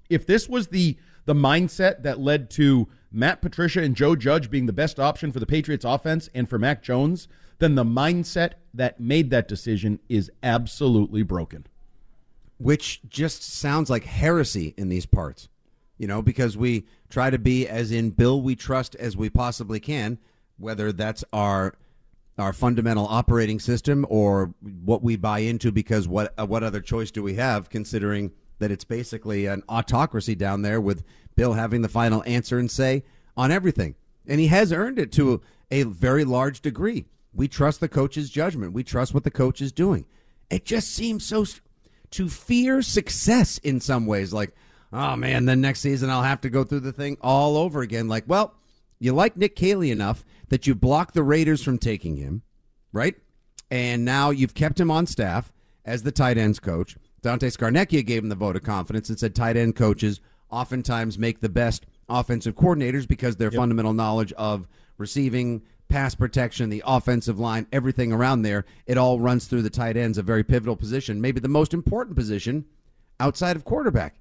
if 0.08 0.26
this 0.26 0.48
was 0.48 0.68
the 0.68 0.96
the 1.26 1.34
mindset 1.34 2.02
that 2.02 2.18
led 2.18 2.48
to 2.50 2.88
Matt 3.12 3.42
Patricia 3.42 3.82
and 3.82 3.94
Joe 3.94 4.16
Judge 4.16 4.50
being 4.50 4.66
the 4.66 4.72
best 4.72 4.98
option 4.98 5.30
for 5.32 5.38
the 5.38 5.46
Patriots 5.46 5.84
offense 5.84 6.30
and 6.34 6.48
for 6.48 6.58
Mac 6.58 6.82
Jones, 6.82 7.28
then 7.58 7.74
the 7.74 7.84
mindset 7.84 8.52
that 8.72 8.98
made 8.98 9.30
that 9.30 9.46
decision 9.46 10.00
is 10.08 10.30
absolutely 10.42 11.22
broken. 11.22 11.66
which 12.58 13.00
just 13.08 13.42
sounds 13.42 13.88
like 13.88 14.04
heresy 14.04 14.74
in 14.76 14.88
these 14.88 15.06
parts. 15.06 15.48
You 15.96 16.06
know, 16.06 16.22
because 16.22 16.56
we 16.56 16.86
try 17.08 17.30
to 17.30 17.38
be 17.38 17.66
as 17.66 17.90
in 17.90 18.10
Bill 18.10 18.40
we 18.40 18.54
trust 18.56 18.94
as 18.96 19.16
we 19.16 19.28
possibly 19.30 19.80
can, 19.80 20.18
whether 20.60 20.92
that's 20.92 21.24
our 21.32 21.74
our 22.38 22.52
fundamental 22.52 23.06
operating 23.06 23.60
system 23.60 24.06
or 24.08 24.54
what 24.82 25.02
we 25.02 25.16
buy 25.16 25.40
into 25.40 25.70
because 25.70 26.08
what 26.08 26.32
uh, 26.38 26.46
what 26.46 26.62
other 26.62 26.80
choice 26.80 27.10
do 27.10 27.22
we 27.22 27.34
have 27.34 27.68
considering 27.68 28.30
that 28.58 28.70
it's 28.70 28.84
basically 28.84 29.46
an 29.46 29.62
autocracy 29.68 30.34
down 30.34 30.62
there 30.62 30.80
with 30.80 31.02
Bill 31.34 31.54
having 31.54 31.82
the 31.82 31.88
final 31.88 32.22
answer 32.26 32.58
and 32.58 32.70
say 32.70 33.02
on 33.36 33.50
everything. 33.50 33.94
And 34.26 34.38
he 34.38 34.48
has 34.48 34.72
earned 34.72 34.98
it 34.98 35.10
to 35.12 35.40
a 35.70 35.84
very 35.84 36.24
large 36.24 36.60
degree. 36.60 37.06
We 37.32 37.48
trust 37.48 37.80
the 37.80 37.88
coach's 37.88 38.28
judgment. 38.28 38.72
We 38.72 38.84
trust 38.84 39.14
what 39.14 39.24
the 39.24 39.30
coach 39.30 39.60
is 39.60 39.72
doing. 39.72 40.04
It 40.50 40.64
just 40.64 40.90
seems 40.90 41.24
so 41.24 41.46
to 42.10 42.28
fear 42.28 42.82
success 42.82 43.58
in 43.58 43.80
some 43.80 44.06
ways 44.06 44.32
like 44.32 44.54
oh 44.92 45.16
man, 45.16 45.44
then 45.44 45.60
next 45.60 45.80
season 45.80 46.10
I'll 46.10 46.22
have 46.22 46.40
to 46.42 46.50
go 46.50 46.64
through 46.64 46.80
the 46.80 46.92
thing 46.92 47.16
all 47.20 47.56
over 47.56 47.80
again. 47.80 48.08
Like, 48.08 48.24
well, 48.26 48.54
you 49.00 49.12
like 49.12 49.36
Nick 49.36 49.56
Caley 49.56 49.90
enough 49.90 50.24
that 50.48 50.66
you 50.66 50.74
blocked 50.74 51.14
the 51.14 51.22
Raiders 51.22 51.62
from 51.62 51.78
taking 51.78 52.16
him, 52.16 52.42
right? 52.92 53.16
And 53.70 54.04
now 54.04 54.30
you've 54.30 54.54
kept 54.54 54.78
him 54.78 54.90
on 54.90 55.06
staff 55.06 55.52
as 55.84 56.02
the 56.02 56.12
tight 56.12 56.38
ends 56.38 56.60
coach. 56.60 56.96
Dante 57.22 57.48
Scarnecchia 57.48 58.04
gave 58.04 58.22
him 58.22 58.28
the 58.28 58.34
vote 58.34 58.56
of 58.56 58.62
confidence 58.62 59.08
and 59.08 59.18
said 59.18 59.34
tight 59.34 59.56
end 59.56 59.76
coaches 59.76 60.20
oftentimes 60.50 61.18
make 61.18 61.40
the 61.40 61.48
best 61.48 61.86
offensive 62.08 62.54
coordinators 62.54 63.06
because 63.06 63.36
their 63.36 63.50
yep. 63.50 63.58
fundamental 63.58 63.92
knowledge 63.92 64.32
of 64.32 64.66
receiving, 64.98 65.62
pass 65.88 66.14
protection, 66.14 66.70
the 66.70 66.82
offensive 66.86 67.38
line, 67.38 67.66
everything 67.72 68.12
around 68.12 68.42
there, 68.42 68.64
it 68.86 68.98
all 68.98 69.20
runs 69.20 69.46
through 69.46 69.62
the 69.62 69.70
tight 69.70 69.96
ends, 69.96 70.18
a 70.18 70.22
very 70.22 70.44
pivotal 70.44 70.76
position, 70.76 71.20
maybe 71.20 71.40
the 71.40 71.48
most 71.48 71.72
important 71.72 72.16
position 72.16 72.64
outside 73.18 73.56
of 73.56 73.64
quarterback. 73.64 74.16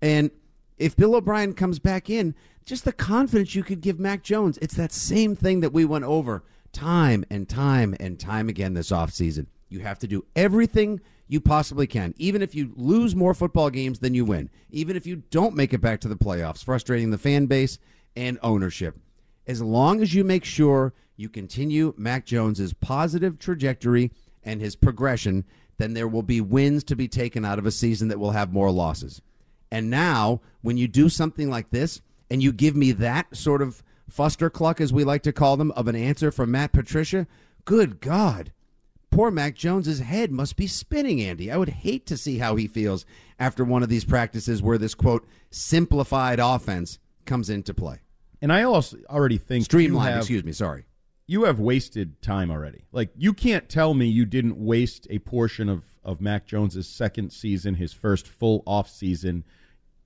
And 0.00 0.30
if 0.78 0.96
Bill 0.96 1.14
O'Brien 1.14 1.54
comes 1.54 1.78
back 1.78 2.10
in, 2.10 2.34
just 2.64 2.84
the 2.84 2.92
confidence 2.92 3.54
you 3.54 3.62
could 3.62 3.80
give 3.80 3.98
Mac 3.98 4.22
Jones, 4.22 4.58
it's 4.58 4.74
that 4.74 4.92
same 4.92 5.34
thing 5.34 5.60
that 5.60 5.72
we 5.72 5.84
went 5.84 6.04
over 6.04 6.42
time 6.72 7.24
and 7.30 7.48
time 7.48 7.94
and 8.00 8.18
time 8.18 8.48
again 8.48 8.74
this 8.74 8.90
offseason. 8.90 9.46
You 9.68 9.80
have 9.80 9.98
to 10.00 10.06
do 10.06 10.24
everything 10.36 11.00
you 11.28 11.40
possibly 11.40 11.86
can, 11.86 12.14
even 12.18 12.42
if 12.42 12.54
you 12.54 12.72
lose 12.76 13.16
more 13.16 13.34
football 13.34 13.70
games 13.70 14.00
than 14.00 14.14
you 14.14 14.24
win, 14.24 14.50
even 14.70 14.96
if 14.96 15.06
you 15.06 15.16
don't 15.30 15.56
make 15.56 15.72
it 15.72 15.80
back 15.80 16.00
to 16.00 16.08
the 16.08 16.16
playoffs, 16.16 16.64
frustrating 16.64 17.10
the 17.10 17.18
fan 17.18 17.46
base 17.46 17.78
and 18.14 18.38
ownership. 18.42 18.98
As 19.46 19.62
long 19.62 20.02
as 20.02 20.14
you 20.14 20.24
make 20.24 20.44
sure 20.44 20.92
you 21.16 21.28
continue 21.28 21.94
Mac 21.96 22.26
Jones's 22.26 22.74
positive 22.74 23.38
trajectory 23.38 24.12
and 24.44 24.60
his 24.60 24.76
progression, 24.76 25.44
then 25.78 25.94
there 25.94 26.08
will 26.08 26.22
be 26.22 26.40
wins 26.40 26.84
to 26.84 26.96
be 26.96 27.08
taken 27.08 27.44
out 27.44 27.58
of 27.58 27.66
a 27.66 27.70
season 27.70 28.08
that 28.08 28.20
will 28.20 28.32
have 28.32 28.52
more 28.52 28.70
losses. 28.70 29.22
And 29.72 29.88
now, 29.88 30.42
when 30.60 30.76
you 30.76 30.86
do 30.86 31.08
something 31.08 31.48
like 31.48 31.70
this 31.70 32.02
and 32.30 32.42
you 32.42 32.52
give 32.52 32.76
me 32.76 32.92
that 32.92 33.34
sort 33.34 33.62
of 33.62 33.82
fustercluck, 34.10 34.82
as 34.82 34.92
we 34.92 35.02
like 35.02 35.22
to 35.22 35.32
call 35.32 35.56
them, 35.56 35.70
of 35.70 35.88
an 35.88 35.96
answer 35.96 36.30
from 36.30 36.50
Matt 36.50 36.74
Patricia, 36.74 37.26
good 37.64 37.98
God. 37.98 38.52
Poor 39.10 39.30
Mac 39.30 39.54
Jones's 39.54 40.00
head 40.00 40.30
must 40.30 40.56
be 40.56 40.66
spinning, 40.66 41.22
Andy. 41.22 41.50
I 41.50 41.56
would 41.56 41.70
hate 41.70 42.04
to 42.08 42.18
see 42.18 42.36
how 42.36 42.54
he 42.56 42.66
feels 42.66 43.06
after 43.38 43.64
one 43.64 43.82
of 43.82 43.88
these 43.88 44.04
practices 44.04 44.62
where 44.62 44.76
this 44.76 44.94
quote 44.94 45.26
simplified 45.50 46.38
offense 46.38 46.98
comes 47.24 47.48
into 47.48 47.72
play. 47.72 48.00
And 48.42 48.52
I 48.52 48.64
also 48.64 48.98
already 49.08 49.38
think 49.38 49.64
streamlined. 49.64 50.18
Excuse 50.18 50.44
me. 50.44 50.52
Sorry 50.52 50.84
you 51.26 51.44
have 51.44 51.60
wasted 51.60 52.20
time 52.20 52.50
already. 52.50 52.84
Like 52.92 53.10
you 53.16 53.32
can't 53.32 53.68
tell 53.68 53.94
me 53.94 54.06
you 54.06 54.26
didn't 54.26 54.58
waste 54.58 55.06
a 55.08 55.18
portion 55.20 55.68
of 55.68 55.84
of 56.04 56.20
Mac 56.20 56.46
Jones's 56.46 56.88
second 56.88 57.32
season, 57.32 57.76
his 57.76 57.92
first 57.92 58.26
full 58.26 58.62
off 58.66 58.90
season 58.90 59.44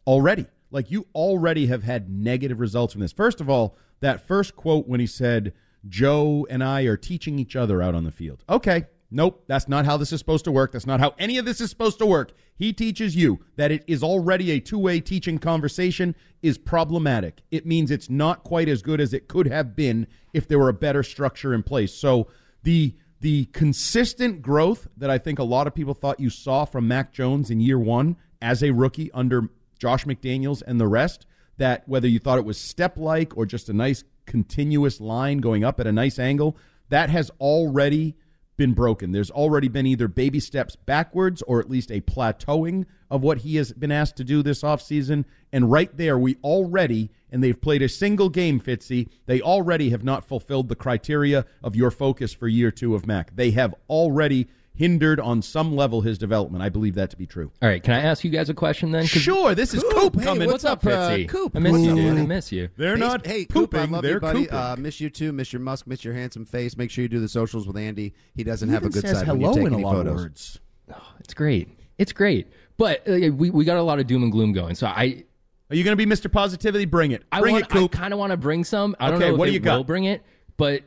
already. 0.06 0.46
Like 0.70 0.90
you 0.90 1.06
already 1.14 1.66
have 1.66 1.84
had 1.84 2.10
negative 2.10 2.60
results 2.60 2.92
from 2.92 3.00
this. 3.00 3.12
First 3.12 3.40
of 3.40 3.48
all, 3.48 3.76
that 4.00 4.26
first 4.26 4.56
quote 4.56 4.86
when 4.86 5.00
he 5.00 5.06
said 5.06 5.52
Joe 5.88 6.46
and 6.50 6.62
I 6.62 6.82
are 6.82 6.96
teaching 6.96 7.38
each 7.38 7.56
other 7.56 7.80
out 7.80 7.94
on 7.94 8.04
the 8.04 8.10
field. 8.10 8.44
Okay, 8.48 8.86
Nope, 9.10 9.44
that's 9.46 9.68
not 9.68 9.84
how 9.84 9.96
this 9.96 10.12
is 10.12 10.18
supposed 10.18 10.44
to 10.46 10.52
work. 10.52 10.72
That's 10.72 10.86
not 10.86 11.00
how 11.00 11.14
any 11.18 11.38
of 11.38 11.44
this 11.44 11.60
is 11.60 11.70
supposed 11.70 11.98
to 12.00 12.06
work. 12.06 12.32
He 12.56 12.72
teaches 12.72 13.14
you 13.14 13.44
that 13.56 13.70
it 13.70 13.84
is 13.86 14.02
already 14.02 14.50
a 14.50 14.60
two 14.60 14.78
way 14.78 15.00
teaching 15.00 15.38
conversation 15.38 16.16
is 16.42 16.58
problematic. 16.58 17.42
It 17.50 17.66
means 17.66 17.90
it's 17.90 18.10
not 18.10 18.42
quite 18.42 18.68
as 18.68 18.82
good 18.82 19.00
as 19.00 19.12
it 19.12 19.28
could 19.28 19.46
have 19.46 19.76
been 19.76 20.06
if 20.32 20.48
there 20.48 20.58
were 20.58 20.68
a 20.68 20.74
better 20.74 21.02
structure 21.02 21.54
in 21.54 21.62
place. 21.62 21.94
So 21.94 22.28
the 22.62 22.94
the 23.20 23.46
consistent 23.46 24.42
growth 24.42 24.88
that 24.96 25.08
I 25.08 25.18
think 25.18 25.38
a 25.38 25.44
lot 25.44 25.66
of 25.66 25.74
people 25.74 25.94
thought 25.94 26.20
you 26.20 26.30
saw 26.30 26.64
from 26.64 26.88
Mac 26.88 27.12
Jones 27.12 27.50
in 27.50 27.60
year 27.60 27.78
one 27.78 28.16
as 28.42 28.62
a 28.62 28.72
rookie 28.72 29.10
under 29.12 29.50
Josh 29.78 30.04
McDaniels 30.04 30.62
and 30.66 30.80
the 30.80 30.88
rest, 30.88 31.26
that 31.58 31.88
whether 31.88 32.08
you 32.08 32.18
thought 32.18 32.38
it 32.38 32.44
was 32.44 32.58
step 32.58 32.96
like 32.96 33.36
or 33.36 33.46
just 33.46 33.68
a 33.68 33.72
nice 33.72 34.04
continuous 34.26 35.00
line 35.00 35.38
going 35.38 35.64
up 35.64 35.80
at 35.80 35.86
a 35.86 35.92
nice 35.92 36.18
angle, 36.18 36.56
that 36.88 37.10
has 37.10 37.30
already 37.40 38.14
been 38.56 38.72
broken. 38.72 39.12
There's 39.12 39.30
already 39.30 39.68
been 39.68 39.86
either 39.86 40.08
baby 40.08 40.40
steps 40.40 40.76
backwards 40.76 41.42
or 41.42 41.60
at 41.60 41.70
least 41.70 41.90
a 41.90 42.00
plateauing 42.00 42.86
of 43.10 43.22
what 43.22 43.38
he 43.38 43.56
has 43.56 43.72
been 43.72 43.92
asked 43.92 44.16
to 44.16 44.24
do 44.24 44.42
this 44.42 44.62
offseason. 44.62 45.24
And 45.52 45.70
right 45.70 45.94
there, 45.96 46.18
we 46.18 46.36
already, 46.42 47.10
and 47.30 47.42
they've 47.44 47.60
played 47.60 47.82
a 47.82 47.88
single 47.88 48.28
game, 48.28 48.60
Fitzy, 48.60 49.08
they 49.26 49.40
already 49.40 49.90
have 49.90 50.04
not 50.04 50.24
fulfilled 50.24 50.68
the 50.68 50.76
criteria 50.76 51.44
of 51.62 51.76
your 51.76 51.90
focus 51.90 52.32
for 52.32 52.48
year 52.48 52.70
two 52.70 52.94
of 52.94 53.06
Mac. 53.06 53.36
They 53.36 53.50
have 53.52 53.74
already 53.88 54.48
hindered 54.76 55.18
on 55.18 55.42
some 55.42 55.74
level 55.74 56.02
his 56.02 56.18
development. 56.18 56.62
I 56.62 56.68
believe 56.68 56.94
that 56.94 57.10
to 57.10 57.16
be 57.16 57.26
true. 57.26 57.50
All 57.62 57.68
right, 57.68 57.82
can 57.82 57.94
I 57.94 58.02
ask 58.02 58.22
you 58.22 58.30
guys 58.30 58.48
a 58.48 58.54
question 58.54 58.92
then? 58.92 59.06
Sure. 59.06 59.54
This 59.54 59.74
is 59.74 59.82
Coop, 59.82 59.94
Coop 59.94 60.16
hey, 60.16 60.24
coming. 60.24 60.46
What's, 60.46 60.64
what's 60.64 60.84
up, 60.84 60.86
uh, 60.86 61.18
Coop? 61.24 61.56
I 61.56 61.58
miss 61.58 61.72
you, 61.72 61.94
dude. 61.94 62.18
I 62.18 62.26
miss 62.26 62.52
you. 62.52 62.68
They're 62.76 62.94
hey, 62.94 63.00
not. 63.00 63.26
Hey, 63.26 63.44
Coop, 63.46 63.74
I 63.74 63.86
love 63.86 64.02
They're 64.02 64.14
you, 64.14 64.20
buddy. 64.20 64.50
Uh, 64.50 64.76
miss 64.76 65.00
you 65.00 65.10
too. 65.10 65.32
Miss 65.32 65.52
your 65.52 65.60
Musk. 65.60 65.86
Miss 65.86 66.04
your 66.04 66.14
handsome 66.14 66.44
face. 66.44 66.76
Make 66.76 66.90
sure 66.90 67.02
you 67.02 67.08
do 67.08 67.20
the 67.20 67.28
socials 67.28 67.66
with 67.66 67.76
Andy. 67.76 68.14
He 68.34 68.44
doesn't 68.44 68.68
he 68.68 68.74
have 68.74 68.84
a 68.84 68.90
good 68.90 69.02
says 69.02 69.18
side 69.18 69.26
hello 69.26 69.38
when 69.38 69.48
you 69.48 69.54
take 69.54 69.66
in 69.66 69.72
any 69.74 69.82
a 69.82 69.86
lot 69.86 69.94
photos. 69.94 70.12
Of 70.12 70.16
words. 70.16 70.58
Oh, 70.94 71.12
it's 71.20 71.34
great. 71.34 71.68
It's 71.98 72.12
great. 72.12 72.52
But 72.76 73.08
uh, 73.08 73.32
we 73.32 73.50
we 73.50 73.64
got 73.64 73.78
a 73.78 73.82
lot 73.82 73.98
of 73.98 74.06
doom 74.06 74.22
and 74.22 74.30
gloom 74.30 74.52
going. 74.52 74.74
So 74.74 74.86
I. 74.86 75.24
Are 75.68 75.74
you 75.74 75.82
going 75.82 75.98
to 75.98 76.06
be 76.06 76.06
Mr. 76.06 76.30
Positivity? 76.30 76.84
Bring 76.84 77.10
it. 77.10 77.24
I 77.32 77.40
want, 77.40 77.64
it, 77.64 77.68
Coop. 77.68 77.96
I 77.96 77.98
kind 77.98 78.12
of 78.12 78.20
want 78.20 78.30
to 78.30 78.36
bring 78.36 78.62
some. 78.62 78.94
I 79.00 79.06
don't 79.06 79.16
okay, 79.16 79.26
know 79.26 79.34
if 79.34 79.38
what 79.40 79.46
do 79.46 79.52
you 79.52 79.58
will 79.58 79.78
got? 79.78 79.86
bring 79.88 80.04
it, 80.04 80.22
but 80.56 80.84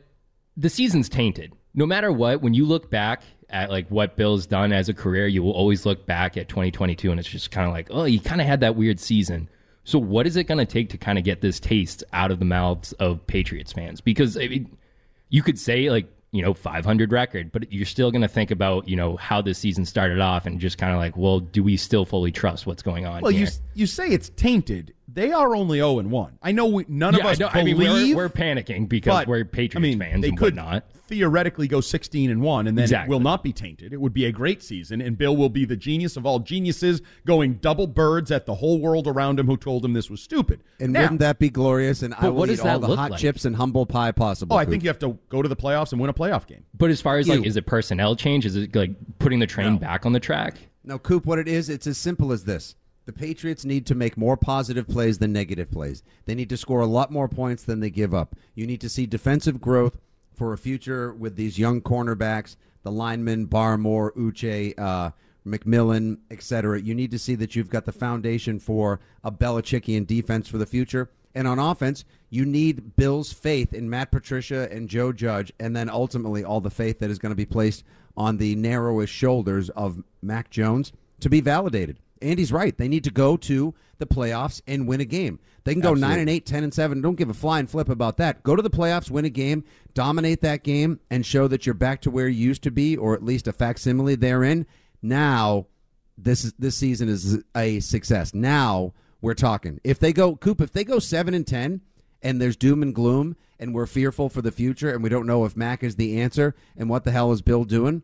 the 0.56 0.70
season's 0.70 1.10
tainted. 1.10 1.52
No 1.74 1.84
matter 1.84 2.10
what, 2.10 2.40
when 2.40 2.54
you 2.54 2.64
look 2.64 2.90
back 2.90 3.22
at 3.50 3.70
like 3.70 3.88
what 3.88 4.16
Bill's 4.16 4.46
done 4.46 4.72
as 4.72 4.88
a 4.88 4.94
career, 4.94 5.26
you 5.26 5.42
will 5.42 5.52
always 5.52 5.84
look 5.86 6.06
back 6.06 6.36
at 6.36 6.48
2022 6.48 7.10
and 7.10 7.20
it's 7.20 7.28
just 7.28 7.50
kind 7.50 7.66
of 7.66 7.72
like, 7.72 7.88
oh, 7.90 8.04
he 8.04 8.18
kind 8.18 8.40
of 8.40 8.46
had 8.46 8.60
that 8.60 8.76
weird 8.76 9.00
season. 9.00 9.48
So 9.84 9.98
what 9.98 10.26
is 10.26 10.36
it 10.36 10.44
going 10.44 10.58
to 10.58 10.66
take 10.66 10.90
to 10.90 10.98
kind 10.98 11.18
of 11.18 11.24
get 11.24 11.40
this 11.40 11.58
taste 11.58 12.04
out 12.12 12.30
of 12.30 12.38
the 12.38 12.44
mouths 12.44 12.92
of 12.94 13.26
Patriots 13.26 13.72
fans? 13.72 14.00
Because 14.00 14.36
I 14.36 14.46
mean, 14.48 14.76
you 15.30 15.42
could 15.42 15.58
say 15.58 15.90
like 15.90 16.06
you 16.32 16.42
know 16.42 16.54
500 16.54 17.12
record, 17.12 17.50
but 17.50 17.72
you're 17.72 17.86
still 17.86 18.10
going 18.10 18.22
to 18.22 18.28
think 18.28 18.50
about 18.50 18.88
you 18.88 18.96
know 18.96 19.16
how 19.16 19.40
this 19.42 19.58
season 19.58 19.84
started 19.84 20.20
off 20.20 20.46
and 20.46 20.60
just 20.60 20.78
kind 20.78 20.92
of 20.92 20.98
like, 20.98 21.16
well, 21.16 21.40
do 21.40 21.62
we 21.62 21.76
still 21.76 22.04
fully 22.04 22.30
trust 22.30 22.66
what's 22.66 22.82
going 22.82 23.06
on? 23.06 23.22
Well, 23.22 23.32
here? 23.32 23.46
you 23.46 23.52
you 23.74 23.86
say 23.86 24.08
it's 24.08 24.28
tainted. 24.30 24.94
They 25.12 25.32
are 25.32 25.54
only 25.56 25.78
0 25.78 25.98
and 25.98 26.10
1. 26.10 26.38
I 26.42 26.52
know 26.52 26.66
we, 26.66 26.84
none 26.88 27.14
yeah, 27.14 27.20
of 27.20 27.26
us 27.26 27.40
I, 27.40 27.44
know, 27.44 27.50
believe. 27.52 27.88
I 27.88 27.94
mean, 27.94 28.16
we're, 28.16 28.24
we're 28.24 28.28
panicking 28.28 28.88
because 28.88 29.12
but, 29.20 29.26
we're 29.28 29.44
Patriots 29.44 29.76
I 29.76 29.80
mean, 29.80 29.98
fans 29.98 30.22
they 30.22 30.28
and 30.28 30.38
could 30.38 30.54
not 30.54 30.84
theoretically 31.08 31.66
go 31.66 31.80
16 31.80 32.30
and 32.30 32.40
1 32.40 32.66
and 32.68 32.78
then 32.78 32.84
Exactly. 32.84 33.10
it 33.10 33.12
will 33.12 33.20
not 33.22 33.42
be 33.42 33.52
tainted. 33.52 33.92
It 33.92 34.00
would 34.00 34.12
be 34.12 34.26
a 34.26 34.30
great 34.32 34.62
season 34.62 35.00
and 35.00 35.18
Bill 35.18 35.36
will 35.36 35.48
be 35.48 35.64
the 35.64 35.74
genius 35.76 36.16
of 36.16 36.24
all 36.24 36.38
geniuses 36.38 37.02
going 37.26 37.54
double 37.54 37.88
birds 37.88 38.30
at 38.30 38.46
the 38.46 38.54
whole 38.54 38.78
world 38.80 39.08
around 39.08 39.40
him 39.40 39.46
who 39.46 39.56
told 39.56 39.84
him 39.84 39.92
this 39.94 40.08
was 40.08 40.22
stupid. 40.22 40.62
And 40.78 40.92
Now- 40.92 41.02
wouldn't 41.02 41.20
that 41.20 41.40
be 41.40 41.50
glorious? 41.50 42.02
And 42.02 42.14
I 42.14 42.20
But 42.20 42.32
will 42.32 42.40
what 42.40 42.48
eat 42.48 42.52
does 42.56 42.62
that 42.62 42.74
all 42.74 42.88
the 42.88 42.94
hot 42.96 43.10
like? 43.10 43.20
chips 43.20 43.44
and 43.44 43.56
humble 43.56 43.86
pie 43.86 44.12
possible. 44.12 44.54
Oh, 44.54 44.58
I 44.60 44.64
Coop. 44.64 44.70
think 44.70 44.82
you 44.84 44.88
have 44.90 45.00
to 45.00 45.18
go 45.28 45.42
to 45.42 45.48
the 45.48 45.56
playoffs 45.56 45.90
and 45.90 46.00
win 46.00 46.10
a 46.10 46.14
playoff 46.14 46.46
game. 46.46 46.62
But 46.78 46.90
as 46.90 47.00
far 47.00 47.18
as 47.18 47.26
You- 47.26 47.38
like, 47.38 47.46
is 47.46 47.56
it 47.56 47.66
personnel 47.66 48.14
change? 48.14 48.46
Is 48.46 48.54
it 48.54 48.76
like 48.76 48.92
putting 49.18 49.40
the 49.40 49.46
train 49.48 49.78
back 49.78 50.06
on 50.06 50.12
the 50.12 50.20
track? 50.20 50.58
No, 50.84 50.98
Coop, 50.98 51.26
what 51.26 51.38
it 51.40 51.48
is, 51.48 51.68
it's 51.68 51.86
as 51.88 51.98
simple 51.98 52.32
as 52.32 52.44
this. 52.44 52.74
The 53.10 53.18
Patriots 53.18 53.64
need 53.64 53.86
to 53.86 53.96
make 53.96 54.16
more 54.16 54.36
positive 54.36 54.86
plays 54.86 55.18
than 55.18 55.32
negative 55.32 55.68
plays. 55.68 56.04
They 56.26 56.36
need 56.36 56.48
to 56.50 56.56
score 56.56 56.78
a 56.78 56.86
lot 56.86 57.10
more 57.10 57.26
points 57.26 57.64
than 57.64 57.80
they 57.80 57.90
give 57.90 58.14
up. 58.14 58.36
You 58.54 58.68
need 58.68 58.80
to 58.82 58.88
see 58.88 59.04
defensive 59.04 59.60
growth 59.60 59.98
for 60.32 60.52
a 60.52 60.58
future 60.58 61.12
with 61.12 61.34
these 61.34 61.58
young 61.58 61.80
cornerbacks, 61.80 62.54
the 62.84 62.92
linemen, 62.92 63.48
Barmore, 63.48 64.14
Uche, 64.14 64.78
uh, 64.78 65.10
McMillan, 65.44 66.18
etc. 66.30 66.80
You 66.80 66.94
need 66.94 67.10
to 67.10 67.18
see 67.18 67.34
that 67.34 67.56
you've 67.56 67.68
got 67.68 67.84
the 67.84 67.90
foundation 67.90 68.60
for 68.60 69.00
a 69.24 69.32
Belichickian 69.32 70.06
defense 70.06 70.46
for 70.46 70.58
the 70.58 70.64
future. 70.64 71.10
And 71.34 71.48
on 71.48 71.58
offense, 71.58 72.04
you 72.28 72.44
need 72.44 72.94
Bill's 72.94 73.32
faith 73.32 73.74
in 73.74 73.90
Matt 73.90 74.12
Patricia 74.12 74.68
and 74.70 74.88
Joe 74.88 75.12
Judge, 75.12 75.52
and 75.58 75.74
then 75.74 75.90
ultimately 75.90 76.44
all 76.44 76.60
the 76.60 76.70
faith 76.70 77.00
that 77.00 77.10
is 77.10 77.18
going 77.18 77.30
to 77.30 77.34
be 77.34 77.44
placed 77.44 77.82
on 78.16 78.36
the 78.36 78.54
narrowest 78.54 79.12
shoulders 79.12 79.68
of 79.70 80.00
Mac 80.22 80.48
Jones 80.48 80.92
to 81.18 81.28
be 81.28 81.40
validated. 81.40 81.98
Andy's 82.22 82.52
right. 82.52 82.76
They 82.76 82.88
need 82.88 83.04
to 83.04 83.10
go 83.10 83.36
to 83.38 83.74
the 83.98 84.06
playoffs 84.06 84.60
and 84.66 84.86
win 84.86 85.00
a 85.00 85.04
game. 85.04 85.38
They 85.64 85.74
can 85.74 85.82
go 85.82 85.90
Absolutely. 85.90 86.16
9 86.16 86.18
and 86.20 86.30
8, 86.30 86.46
10 86.46 86.64
and 86.64 86.74
7. 86.74 87.00
Don't 87.00 87.16
give 87.16 87.30
a 87.30 87.34
flying 87.34 87.66
flip 87.66 87.88
about 87.88 88.16
that. 88.16 88.42
Go 88.42 88.56
to 88.56 88.62
the 88.62 88.70
playoffs, 88.70 89.10
win 89.10 89.24
a 89.24 89.30
game, 89.30 89.64
dominate 89.94 90.40
that 90.40 90.64
game, 90.64 91.00
and 91.10 91.24
show 91.24 91.48
that 91.48 91.66
you're 91.66 91.74
back 91.74 92.00
to 92.02 92.10
where 92.10 92.28
you 92.28 92.46
used 92.48 92.62
to 92.62 92.70
be, 92.70 92.96
or 92.96 93.14
at 93.14 93.24
least 93.24 93.46
a 93.46 93.52
facsimile 93.52 94.14
therein. 94.14 94.66
Now, 95.02 95.66
this 96.16 96.44
is 96.44 96.52
this 96.58 96.76
season 96.76 97.08
is 97.08 97.42
a 97.56 97.80
success. 97.80 98.34
Now 98.34 98.92
we're 99.20 99.34
talking. 99.34 99.80
If 99.84 99.98
they 99.98 100.12
go 100.12 100.36
Coop, 100.36 100.60
if 100.60 100.72
they 100.72 100.84
go 100.84 100.98
seven 100.98 101.34
and 101.34 101.46
ten, 101.46 101.80
and 102.22 102.40
there's 102.40 102.56
doom 102.56 102.82
and 102.82 102.94
gloom, 102.94 103.36
and 103.58 103.74
we're 103.74 103.86
fearful 103.86 104.28
for 104.28 104.42
the 104.42 104.52
future, 104.52 104.92
and 104.92 105.02
we 105.02 105.08
don't 105.08 105.26
know 105.26 105.44
if 105.44 105.56
Mac 105.56 105.82
is 105.82 105.96
the 105.96 106.20
answer, 106.20 106.54
and 106.76 106.88
what 106.88 107.04
the 107.04 107.10
hell 107.10 107.32
is 107.32 107.42
Bill 107.42 107.64
doing? 107.64 108.02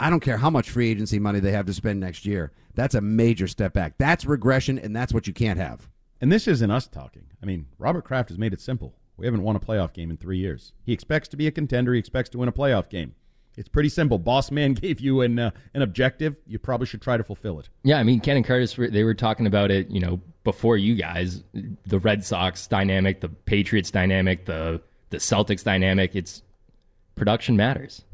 I 0.00 0.10
don't 0.10 0.20
care 0.20 0.38
how 0.38 0.50
much 0.50 0.70
free 0.70 0.90
agency 0.90 1.18
money 1.18 1.40
they 1.40 1.52
have 1.52 1.66
to 1.66 1.74
spend 1.74 2.00
next 2.00 2.24
year. 2.24 2.52
That's 2.74 2.94
a 2.94 3.00
major 3.00 3.46
step 3.48 3.72
back. 3.72 3.94
That's 3.98 4.24
regression, 4.24 4.78
and 4.78 4.94
that's 4.94 5.12
what 5.12 5.26
you 5.26 5.32
can't 5.32 5.58
have. 5.58 5.88
And 6.20 6.32
this 6.32 6.48
isn't 6.48 6.70
us 6.70 6.86
talking. 6.86 7.26
I 7.42 7.46
mean, 7.46 7.66
Robert 7.78 8.04
Kraft 8.04 8.30
has 8.30 8.38
made 8.38 8.52
it 8.52 8.60
simple. 8.60 8.94
We 9.16 9.26
haven't 9.26 9.42
won 9.42 9.56
a 9.56 9.60
playoff 9.60 9.92
game 9.92 10.10
in 10.10 10.16
three 10.16 10.38
years. 10.38 10.72
He 10.84 10.92
expects 10.92 11.28
to 11.28 11.36
be 11.36 11.46
a 11.46 11.50
contender. 11.50 11.92
He 11.92 11.98
expects 11.98 12.30
to 12.30 12.38
win 12.38 12.48
a 12.48 12.52
playoff 12.52 12.88
game. 12.88 13.14
It's 13.56 13.68
pretty 13.68 13.88
simple. 13.88 14.18
Boss 14.18 14.52
man 14.52 14.74
gave 14.80 15.00
you 15.00 15.20
an 15.22 15.38
uh, 15.38 15.50
an 15.74 15.82
objective. 15.82 16.36
You 16.46 16.58
probably 16.58 16.86
should 16.86 17.02
try 17.02 17.16
to 17.16 17.24
fulfill 17.24 17.58
it. 17.58 17.68
Yeah, 17.82 17.98
I 17.98 18.04
mean, 18.04 18.20
Ken 18.20 18.36
and 18.36 18.46
Curtis, 18.46 18.74
they 18.76 19.02
were 19.02 19.14
talking 19.14 19.46
about 19.46 19.70
it, 19.72 19.90
you 19.90 20.00
know, 20.00 20.20
before 20.44 20.76
you 20.76 20.94
guys. 20.94 21.42
The 21.84 21.98
Red 21.98 22.24
Sox 22.24 22.68
dynamic, 22.68 23.20
the 23.20 23.28
Patriots 23.28 23.90
dynamic, 23.90 24.46
the 24.46 24.80
the 25.10 25.16
Celtics 25.16 25.64
dynamic. 25.64 26.14
It's 26.14 26.42
production 27.16 27.56
matters. 27.56 28.04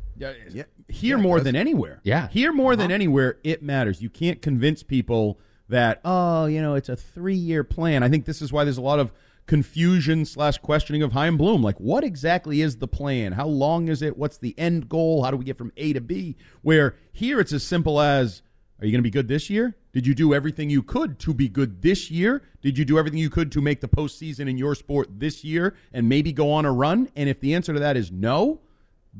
Yeah, 0.51 0.63
here 0.89 1.19
more 1.19 1.41
than 1.41 1.57
anywhere. 1.57 2.01
Yeah. 2.03 2.29
Here 2.29 2.53
more 2.53 2.77
than 2.77 2.87
uh-huh. 2.87 2.95
anywhere, 2.95 3.39
it 3.45 3.63
matters. 3.63 4.03
You 4.03 4.11
can't 4.11 4.41
convince 4.43 4.83
people 4.83 5.39
that, 5.69 6.01
oh, 6.05 6.47
you 6.47 6.61
know, 6.61 6.75
it's 6.75 6.89
a 6.89 6.97
three 6.97 7.35
year 7.35 7.65
plan. 7.65 8.03
I 8.03 8.09
think 8.09 8.25
this 8.25 8.43
is 8.43 8.53
why 8.53 8.65
there's 8.65 8.79
a 8.79 8.83
lot 8.83 8.99
of 8.99 9.13
confusion 9.47 10.25
slash 10.25 10.59
questioning 10.59 11.03
of 11.03 11.13
Chaim 11.13 11.37
Bloom. 11.37 11.63
Like, 11.63 11.79
what 11.79 12.05
exactly 12.05 12.61
is 12.61 12.77
the 12.77 12.89
plan? 12.89 13.33
How 13.33 13.47
long 13.47 13.89
is 13.89 14.03
it? 14.03 14.17
What's 14.17 14.39
the 14.39 14.55
end 14.59 14.89
goal? 14.89 15.23
How 15.23 15.31
do 15.31 15.37
we 15.37 15.45
get 15.45 15.59
from 15.59 15.73
A 15.77 15.93
to 15.93 16.01
B? 16.01 16.37
Where 16.63 16.97
here 17.13 17.41
it's 17.41 17.53
as 17.53 17.63
simple 17.63 18.01
as, 18.01 18.43
are 18.81 18.87
you 18.87 18.93
going 18.93 19.01
to 19.01 19.03
be 19.03 19.11
good 19.11 19.29
this 19.29 19.51
year? 19.51 19.77
Did 19.93 20.07
you 20.07 20.15
do 20.15 20.35
everything 20.35 20.71
you 20.71 20.83
could 20.83 21.19
to 21.21 21.33
be 21.33 21.49
good 21.49 21.83
this 21.83 22.11
year? 22.11 22.43
Did 22.63 22.77
you 22.77 22.85
do 22.85 22.99
everything 22.99 23.21
you 23.21 23.31
could 23.31 23.53
to 23.53 23.61
make 23.61 23.81
the 23.81 23.89
postseason 23.89 24.49
in 24.49 24.59
your 24.59 24.75
sport 24.75 25.09
this 25.19 25.45
year 25.45 25.77
and 25.93 26.09
maybe 26.09 26.33
go 26.33 26.51
on 26.51 26.65
a 26.65 26.73
run? 26.73 27.09
And 27.15 27.29
if 27.29 27.41
the 27.41 27.55
answer 27.55 27.73
to 27.73 27.81
that 27.81 27.97
is 27.97 28.11
no, 28.11 28.61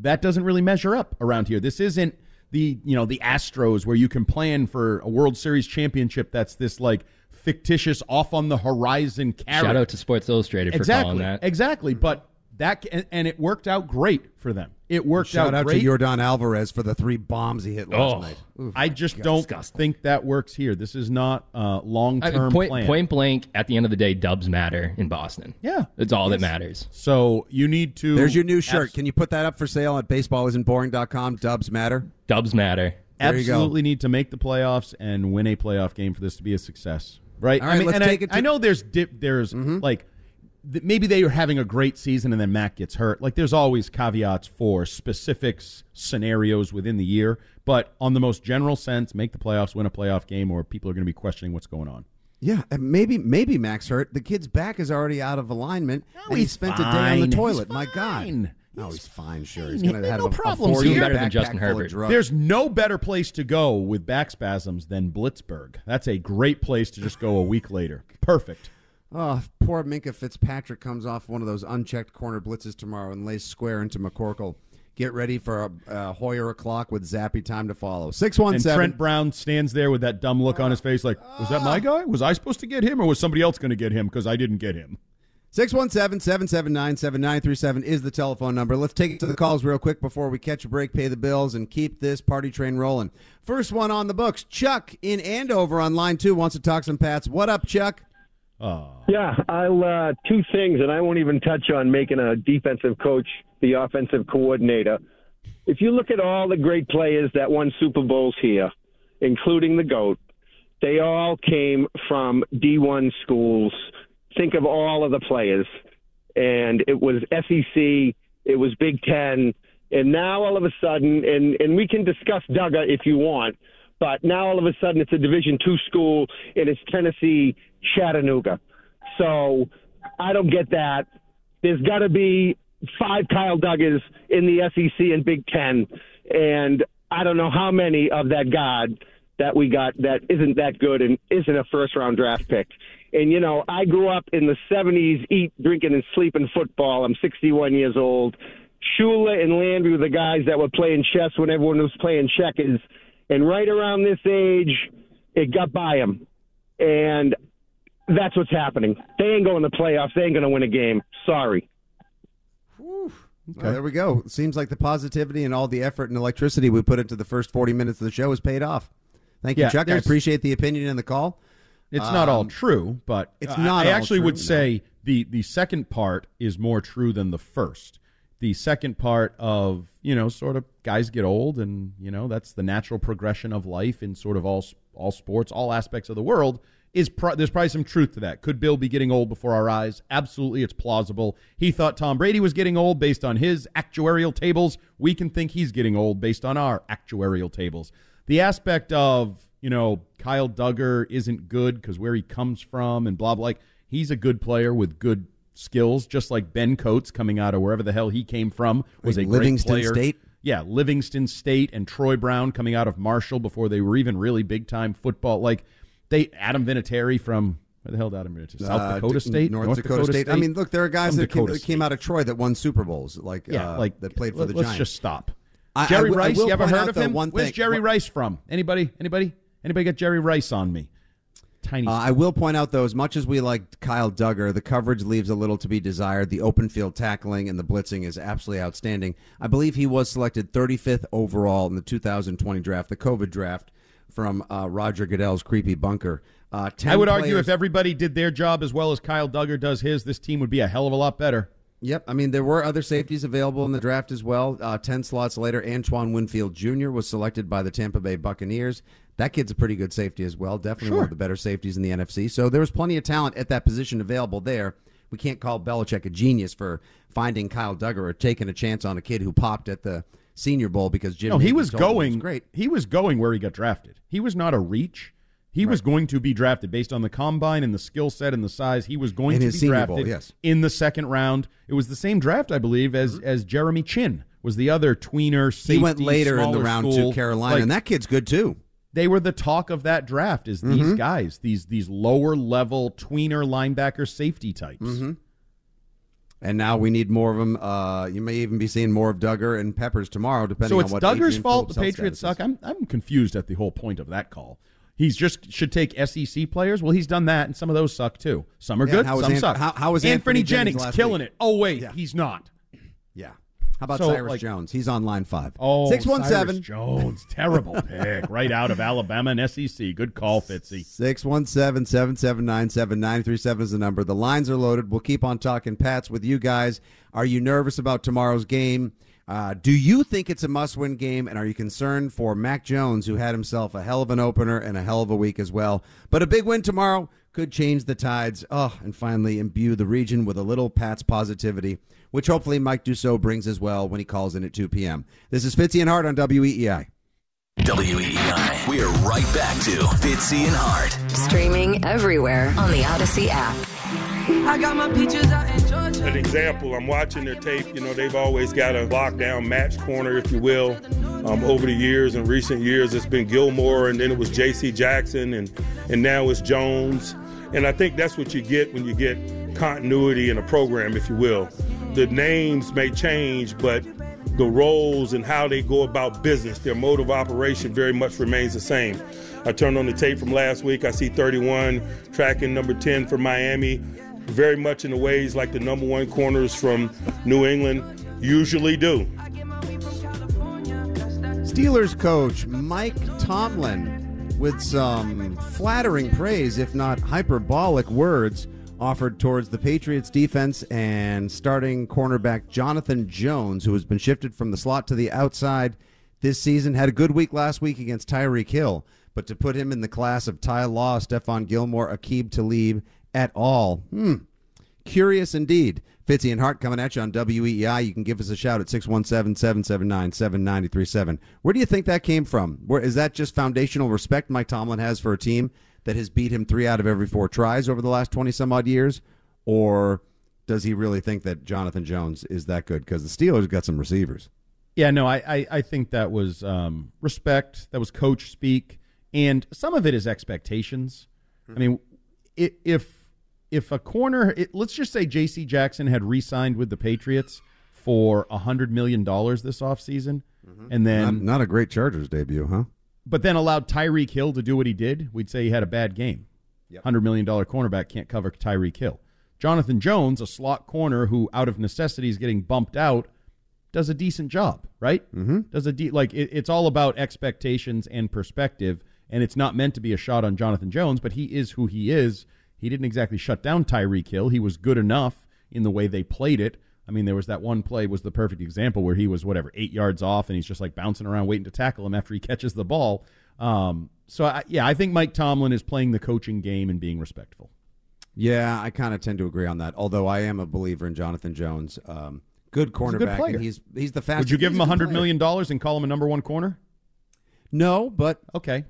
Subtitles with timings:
[0.01, 1.61] that doesn't really measure up around here.
[1.61, 2.17] This isn't
[2.51, 6.55] the you know the Astros where you can plan for a World Series championship that's
[6.55, 9.65] this like fictitious off on the horizon carrot.
[9.65, 11.43] Shout out to Sports Illustrated for exactly, calling that.
[11.43, 14.71] Exactly, but that and, and it worked out great for them.
[14.95, 15.81] It worked Shout out, out great.
[15.81, 18.73] to Yordan Alvarez for the three bombs he hit last Oh, night.
[18.77, 19.45] I just don't
[19.77, 20.75] think that works here.
[20.75, 22.87] This is not uh, long I mean, term point, plan.
[22.87, 25.55] point blank, at the end of the day, dubs matter in Boston.
[25.63, 25.87] Yeah.
[25.99, 26.87] It's all that matters.
[26.93, 28.15] So you need to.
[28.15, 28.93] There's your new shirt.
[28.93, 31.37] Can you put that up for sale at baseballisn'tboring.com?
[31.37, 32.07] Dubs matter.
[32.27, 32.95] Dubs matter.
[33.19, 36.43] There absolutely need to make the playoffs and win a playoff game for this to
[36.43, 37.61] be a success, right?
[37.63, 39.55] All right, I mean, let's and take I, it to- I know there's dip, there's
[39.55, 40.05] like
[40.73, 43.21] th- maybe they are having a great season and then Mac gets hurt.
[43.21, 45.61] Like there's always caveats for specific
[45.93, 49.91] scenarios within the year, but on the most general sense, make the playoffs, win a
[49.91, 52.05] playoff game, or people are going to be questioning what's going on.
[52.41, 54.13] Yeah, maybe maybe Max hurt.
[54.13, 56.05] The kid's back is already out of alignment.
[56.29, 57.31] and he spent a day on fine.
[57.31, 58.53] the toive My God.
[58.77, 59.45] No, he's fine.
[59.45, 60.99] Sure, he's going to have no a, problems a.
[60.99, 61.93] Better than Justin Herbert.
[62.09, 65.77] There's no better place to go with back spasms than Blitzburgh.
[65.87, 68.05] That's a great place to just go a week later.
[68.21, 68.71] Perfect.
[69.15, 73.45] Oh, poor Minkah Fitzpatrick comes off one of those unchecked corner blitzes tomorrow and lays
[73.45, 74.57] square into McCorkle.
[74.97, 78.11] Get ready for a, a Hoyer o'clock with Zappe time to follow.
[78.11, 78.63] Six one And.
[78.63, 81.79] Trent Brown stands there with that dumb look on his face, like, was that my
[81.81, 82.05] guy?
[82.05, 84.27] Was I supposed to get him, or was somebody else going to get him because
[84.27, 84.99] I didn't get him?
[85.53, 88.77] 617-779-7937 is the telephone number.
[88.77, 91.17] Let's take it to the calls real quick before we catch a break, pay the
[91.17, 93.13] bills, and keep this party train rolling.
[93.41, 94.43] First one on the books.
[94.43, 97.29] Chuck in Andover on line two wants to talk some Pats.
[97.29, 98.03] What up, Chuck?
[99.09, 103.27] Yeah, I'll uh, two things, and I won't even touch on making a defensive coach
[103.61, 104.99] the offensive coordinator.
[105.67, 108.71] If you look at all the great players that won Super Bowls here,
[109.21, 110.19] including the GOAT,
[110.83, 113.73] they all came from D1 schools.
[114.37, 115.67] Think of all of the players.
[116.37, 119.55] And it was SEC, it was Big Ten,
[119.91, 123.57] and now all of a sudden, and, and we can discuss Dugger if you want,
[124.01, 126.27] but now all of a sudden it's a Division two school
[126.57, 127.55] and it's Tennessee
[127.97, 128.61] Chattanooga.
[129.19, 129.69] So
[130.19, 131.07] I don't get that.
[131.63, 132.57] There's got to be
[132.99, 135.87] five Kyle Duggers in the SEC and Big Ten,
[136.31, 139.05] and I don't know how many of that God
[139.39, 142.69] that we got that isn't that good and isn't a first round draft pick.
[143.13, 147.05] And you know, I grew up in the '70s, eat, drinking, and sleeping football.
[147.05, 148.37] I'm 61 years old.
[148.99, 152.81] Shula and Landry were the guys that were playing chess when everyone was playing checkers.
[153.31, 154.91] And right around this age,
[155.35, 156.27] it got by them.
[156.79, 157.35] And
[158.09, 158.97] that's what's happening.
[159.19, 160.15] They ain't going to the playoffs.
[160.15, 161.03] They ain't going to win a game.
[161.27, 161.69] Sorry.
[162.79, 163.11] Well,
[163.73, 164.23] there we go.
[164.27, 167.51] Seems like the positivity and all the effort and electricity we put into the first
[167.53, 168.91] 40 minutes of the show has paid off.
[169.43, 169.91] Thank you, Yeah, Chuck.
[169.91, 171.41] I appreciate the opinion and the call.
[171.91, 174.41] It's not all Um, true, but it's not I, all actually true, would no.
[174.41, 178.01] say the the second part is more true than the first.
[178.41, 182.53] The second part of you know, sort of guys get old, and you know that's
[182.53, 186.23] the natural progression of life in sort of all all sports, all aspects of the
[186.23, 186.59] world.
[186.95, 188.41] Is pro- there's probably some truth to that?
[188.41, 190.01] Could Bill be getting old before our eyes?
[190.11, 191.37] Absolutely, it's plausible.
[191.57, 194.79] He thought Tom Brady was getting old based on his actuarial tables.
[194.97, 197.91] We can think he's getting old based on our actuarial tables.
[198.27, 203.19] The aspect of you know Kyle Dugger isn't good because where he comes from and
[203.19, 203.43] blah blah.
[203.43, 207.61] Like he's a good player with good skills, just like Ben Coates coming out of
[207.61, 209.83] wherever the hell he came from was Like a great Livingston.
[209.83, 210.17] State?
[210.43, 214.43] Yeah, Livingston State and Troy Brown coming out of Marshall before they were even really
[214.43, 215.41] big time football.
[215.41, 215.65] Like
[216.09, 218.61] they Adam Vinatieri from where the hell did Adam Vinatieri?
[218.61, 220.29] South Uh, Dakota State, North, Dakota, State.
[220.29, 222.55] I mean, look, there are guys that came, that came out of Troy that won
[222.55, 224.79] Super Bowls, like Yeah, uh, like that played for let- the let's Giants.
[224.79, 225.31] just stop.
[225.77, 227.13] I- Jerry Rice, you ever heard of him?
[227.13, 227.55] one Where's thing.
[227.55, 228.39] Jerry What- Rice from?
[228.49, 228.91] Anybody?
[229.01, 229.33] Anybody?
[229.65, 230.89] Anybody got Jerry Rice on me?
[231.63, 231.87] Tiny.
[231.87, 235.03] Uh, I will point out, though, as much as we like Kyle Dugger, the coverage
[235.03, 236.29] leaves a little to be desired.
[236.29, 239.15] The open field tackling and the blitzing is absolutely outstanding.
[239.41, 243.71] I believe he was selected 35th overall in the 2020 draft, the COVID draft,
[244.15, 246.23] from uh, Roger Goodell's creepy bunker.
[246.53, 249.81] Uh, I would argue if everybody did their job as well as Kyle Dugger does
[249.81, 251.51] his, this team would be a hell of a lot better.
[251.81, 252.05] Yep.
[252.07, 254.57] I mean, there were other safeties available in the draft as well.
[254.61, 256.91] Uh, 10 slots later, Antoine Winfield Jr.
[256.91, 258.83] was selected by the Tampa Bay Buccaneers.
[259.17, 260.57] That kid's a pretty good safety as well.
[260.59, 260.97] Definitely Sure.
[260.99, 262.31] one of the better safeties in the NFC.
[262.31, 264.77] So there was plenty of talent at that position available there.
[265.11, 268.97] We can't call Belichick a genius for finding Kyle Dugger or taking a chance on
[268.97, 270.05] a kid who popped at the
[270.35, 271.31] Senior Bowl because Jim.
[271.31, 272.45] No, he was told him it going great.
[272.53, 274.01] He was going where he got drafted.
[274.09, 275.13] He was not a reach.
[275.53, 278.43] He was going to be drafted based on the combine and the skill set and
[278.43, 278.87] the size.
[278.87, 280.33] He was going In to be Senior Bowl, drafted yes.
[280.43, 281.47] in the second round.
[281.69, 285.55] It was the same draft, I believe, as as Jeremy Chinn was the other tweener.
[285.55, 287.11] Safety, He went later in the round school.
[287.13, 288.57] to Carolina, Like, and that kid's good too.
[288.93, 290.49] they were the talk of that draft.
[290.49, 290.97] Is these Mhm.
[290.97, 294.85] guys these these lower level tweener linebacker safety types?
[294.85, 295.13] Mm-hmm.
[296.45, 297.57] And now we need more of them.
[297.57, 300.91] Uh, you may even be seeing more of Dugger and Peppers tomorrow, depending So on
[300.93, 301.01] what.
[301.03, 302.39] So it's Dugger's Adrian fault the Phillips' Patriots suck.
[302.41, 304.61] I'm I'm confused at the whole point of that call.
[304.95, 306.83] He's just should take SEC players.
[306.83, 308.45] Well, he's done that, and some of those suck too.
[308.59, 309.57] Some are Yeah, good, some suck.
[309.57, 311.31] how- how was Anthony, Anthony Jennings Jennings killing week?
[311.31, 311.35] it?
[311.41, 311.93] Oh wait, Yeah.
[311.93, 312.51] he's not.
[313.15, 313.31] Yeah.
[313.81, 314.71] How about So, Cyrus like- Jones?
[314.73, 315.53] He's on line five.
[315.59, 319.95] Oh, six one seven Cyrus Jones, terrible pick, right out of Alabama and SEC.
[319.95, 320.85] Good call, Fitzy.
[320.85, 324.05] 617 779 7937 is the number.
[324.05, 324.91] The lines are loaded.
[324.91, 326.81] We'll keep on talking Pats with you guys.
[327.13, 328.93] Are you nervous about tomorrow's game?
[329.27, 331.29] Uh, do you think it's a must win game?
[331.29, 334.59] And are you concerned for Mac Jones, who had himself a hell of an opener
[334.59, 335.83] and a hell of a week as well?
[336.11, 338.45] But a big win tomorrow could change the tides.
[338.51, 341.79] Oh, and finally imbue the region with a little Pats positivity,
[342.13, 345.05] which hopefully Mike Dussault brings as well when he calls in at 2 p.m.
[345.31, 346.87] This is Fitzy and Hart on WEEI.
[347.59, 348.69] WEEI.
[348.69, 350.93] We are right back to Fitzy and Hart.
[351.11, 353.57] Streaming everywhere on the Audacy app.
[354.27, 356.07] I got my peaches out in Georgia.
[356.07, 357.67] An example, I'm watching their tape.
[357.75, 360.79] You know, they've always got a lockdown match corner, if you will.
[361.27, 364.73] Um, over the years, in recent years, it's been Gilmore, and then it was J.C.
[364.73, 365.51] Jackson, and
[365.91, 367.15] and now it's Jones.
[367.55, 369.17] And I think that's what you get when you get
[369.55, 371.49] continuity in a program, if you will.
[371.95, 373.85] The names may change, but
[374.37, 378.55] the roles and how they go about business, their mode of operation very much remains
[378.55, 379.01] the same.
[379.45, 380.85] I turned on the tape from last week.
[380.85, 381.81] I see 31
[382.13, 383.77] tracking number 10 for Miami,
[384.27, 386.91] very much in the ways like the number one corners from
[387.25, 389.05] New England usually do.
[391.45, 394.04] Steelers coach Mike Tomlin
[394.39, 398.47] with some flattering praise, if not hyperbolic words,
[398.81, 404.51] offered towards the Patriots defense and starting cornerback Jonathan Jones, who has been shifted from
[404.51, 405.77] the slot to the outside
[406.21, 406.75] this season.
[406.75, 409.89] Had a good week last week against Tyreek Hill, but to put him in the
[409.89, 412.83] class of Ty Law, Stephon Gilmore, Aqib Talib
[413.15, 414.17] at all, hmm,
[414.85, 415.83] Curious indeed.
[416.07, 417.87] Fitzy and Hart coming at you on WEEI.
[417.87, 421.19] You can give us a shout at 617 779 7937.
[421.43, 422.59] Where do you think that came from?
[422.67, 425.51] Where Is that just foundational respect Mike Tomlin has for a team
[425.85, 428.53] that has beat him three out of every four tries over the last 20 some
[428.53, 429.01] odd years?
[429.47, 430.03] Or
[430.47, 432.85] does he really think that Jonathan Jones is that good?
[432.85, 434.29] Because the Steelers got some receivers.
[434.77, 437.71] Yeah, no, I, I, I think that was um, respect.
[437.71, 438.81] That was coach speak,
[439.13, 441.07] and some of it is expectations.
[441.49, 441.79] I mean,
[442.37, 442.94] if
[443.55, 445.45] if a corner, it, let's just say J.C.
[445.45, 447.41] Jackson had re-signed with the Patriots
[447.73, 450.23] for a hundred million dollars this offseason,
[450.71, 452.65] and then not, not a great Chargers debut, huh?
[453.07, 455.67] but then allowed Tyreek Hill to do what he did, we'd say he had a
[455.67, 456.27] bad game.
[456.83, 458.99] Hundred million dollar cornerback can't cover Tyreek Hill.
[459.39, 463.07] Jonathan Jones, a slot corner who, out of necessity, is getting bumped out,
[463.73, 465.05] does a decent job, right?
[465.15, 465.41] Mm-hmm.
[465.51, 469.75] Does a de- like it, it's all about expectations and perspective, and it's not meant
[469.75, 472.27] to be a shot on Jonathan Jones, but he is who he is.
[472.65, 474.31] He didn't exactly shut down Tyreek Hill.
[474.31, 476.57] He was good enough in the way they played it.
[476.89, 479.53] I mean, there was that one play was the perfect example where he was whatever
[479.53, 482.21] eight yards off, and he's just like bouncing around waiting to tackle him after he
[482.31, 483.05] catches the ball.
[483.39, 486.99] Um, so I, yeah, I think Mike Tomlin is playing the coaching game and being
[486.99, 487.51] respectful.
[488.15, 489.75] Yeah, I kind of tend to agree on that.
[489.77, 491.79] Although I am a believer in Jonathan Jones.
[491.85, 493.19] Um, good He's cornerback.
[493.19, 494.21] good and he's he's the fastest.
[494.25, 496.59] Would you give him a hundred million dollars and call him a number one corner?
[497.53, 498.65] No, but okay,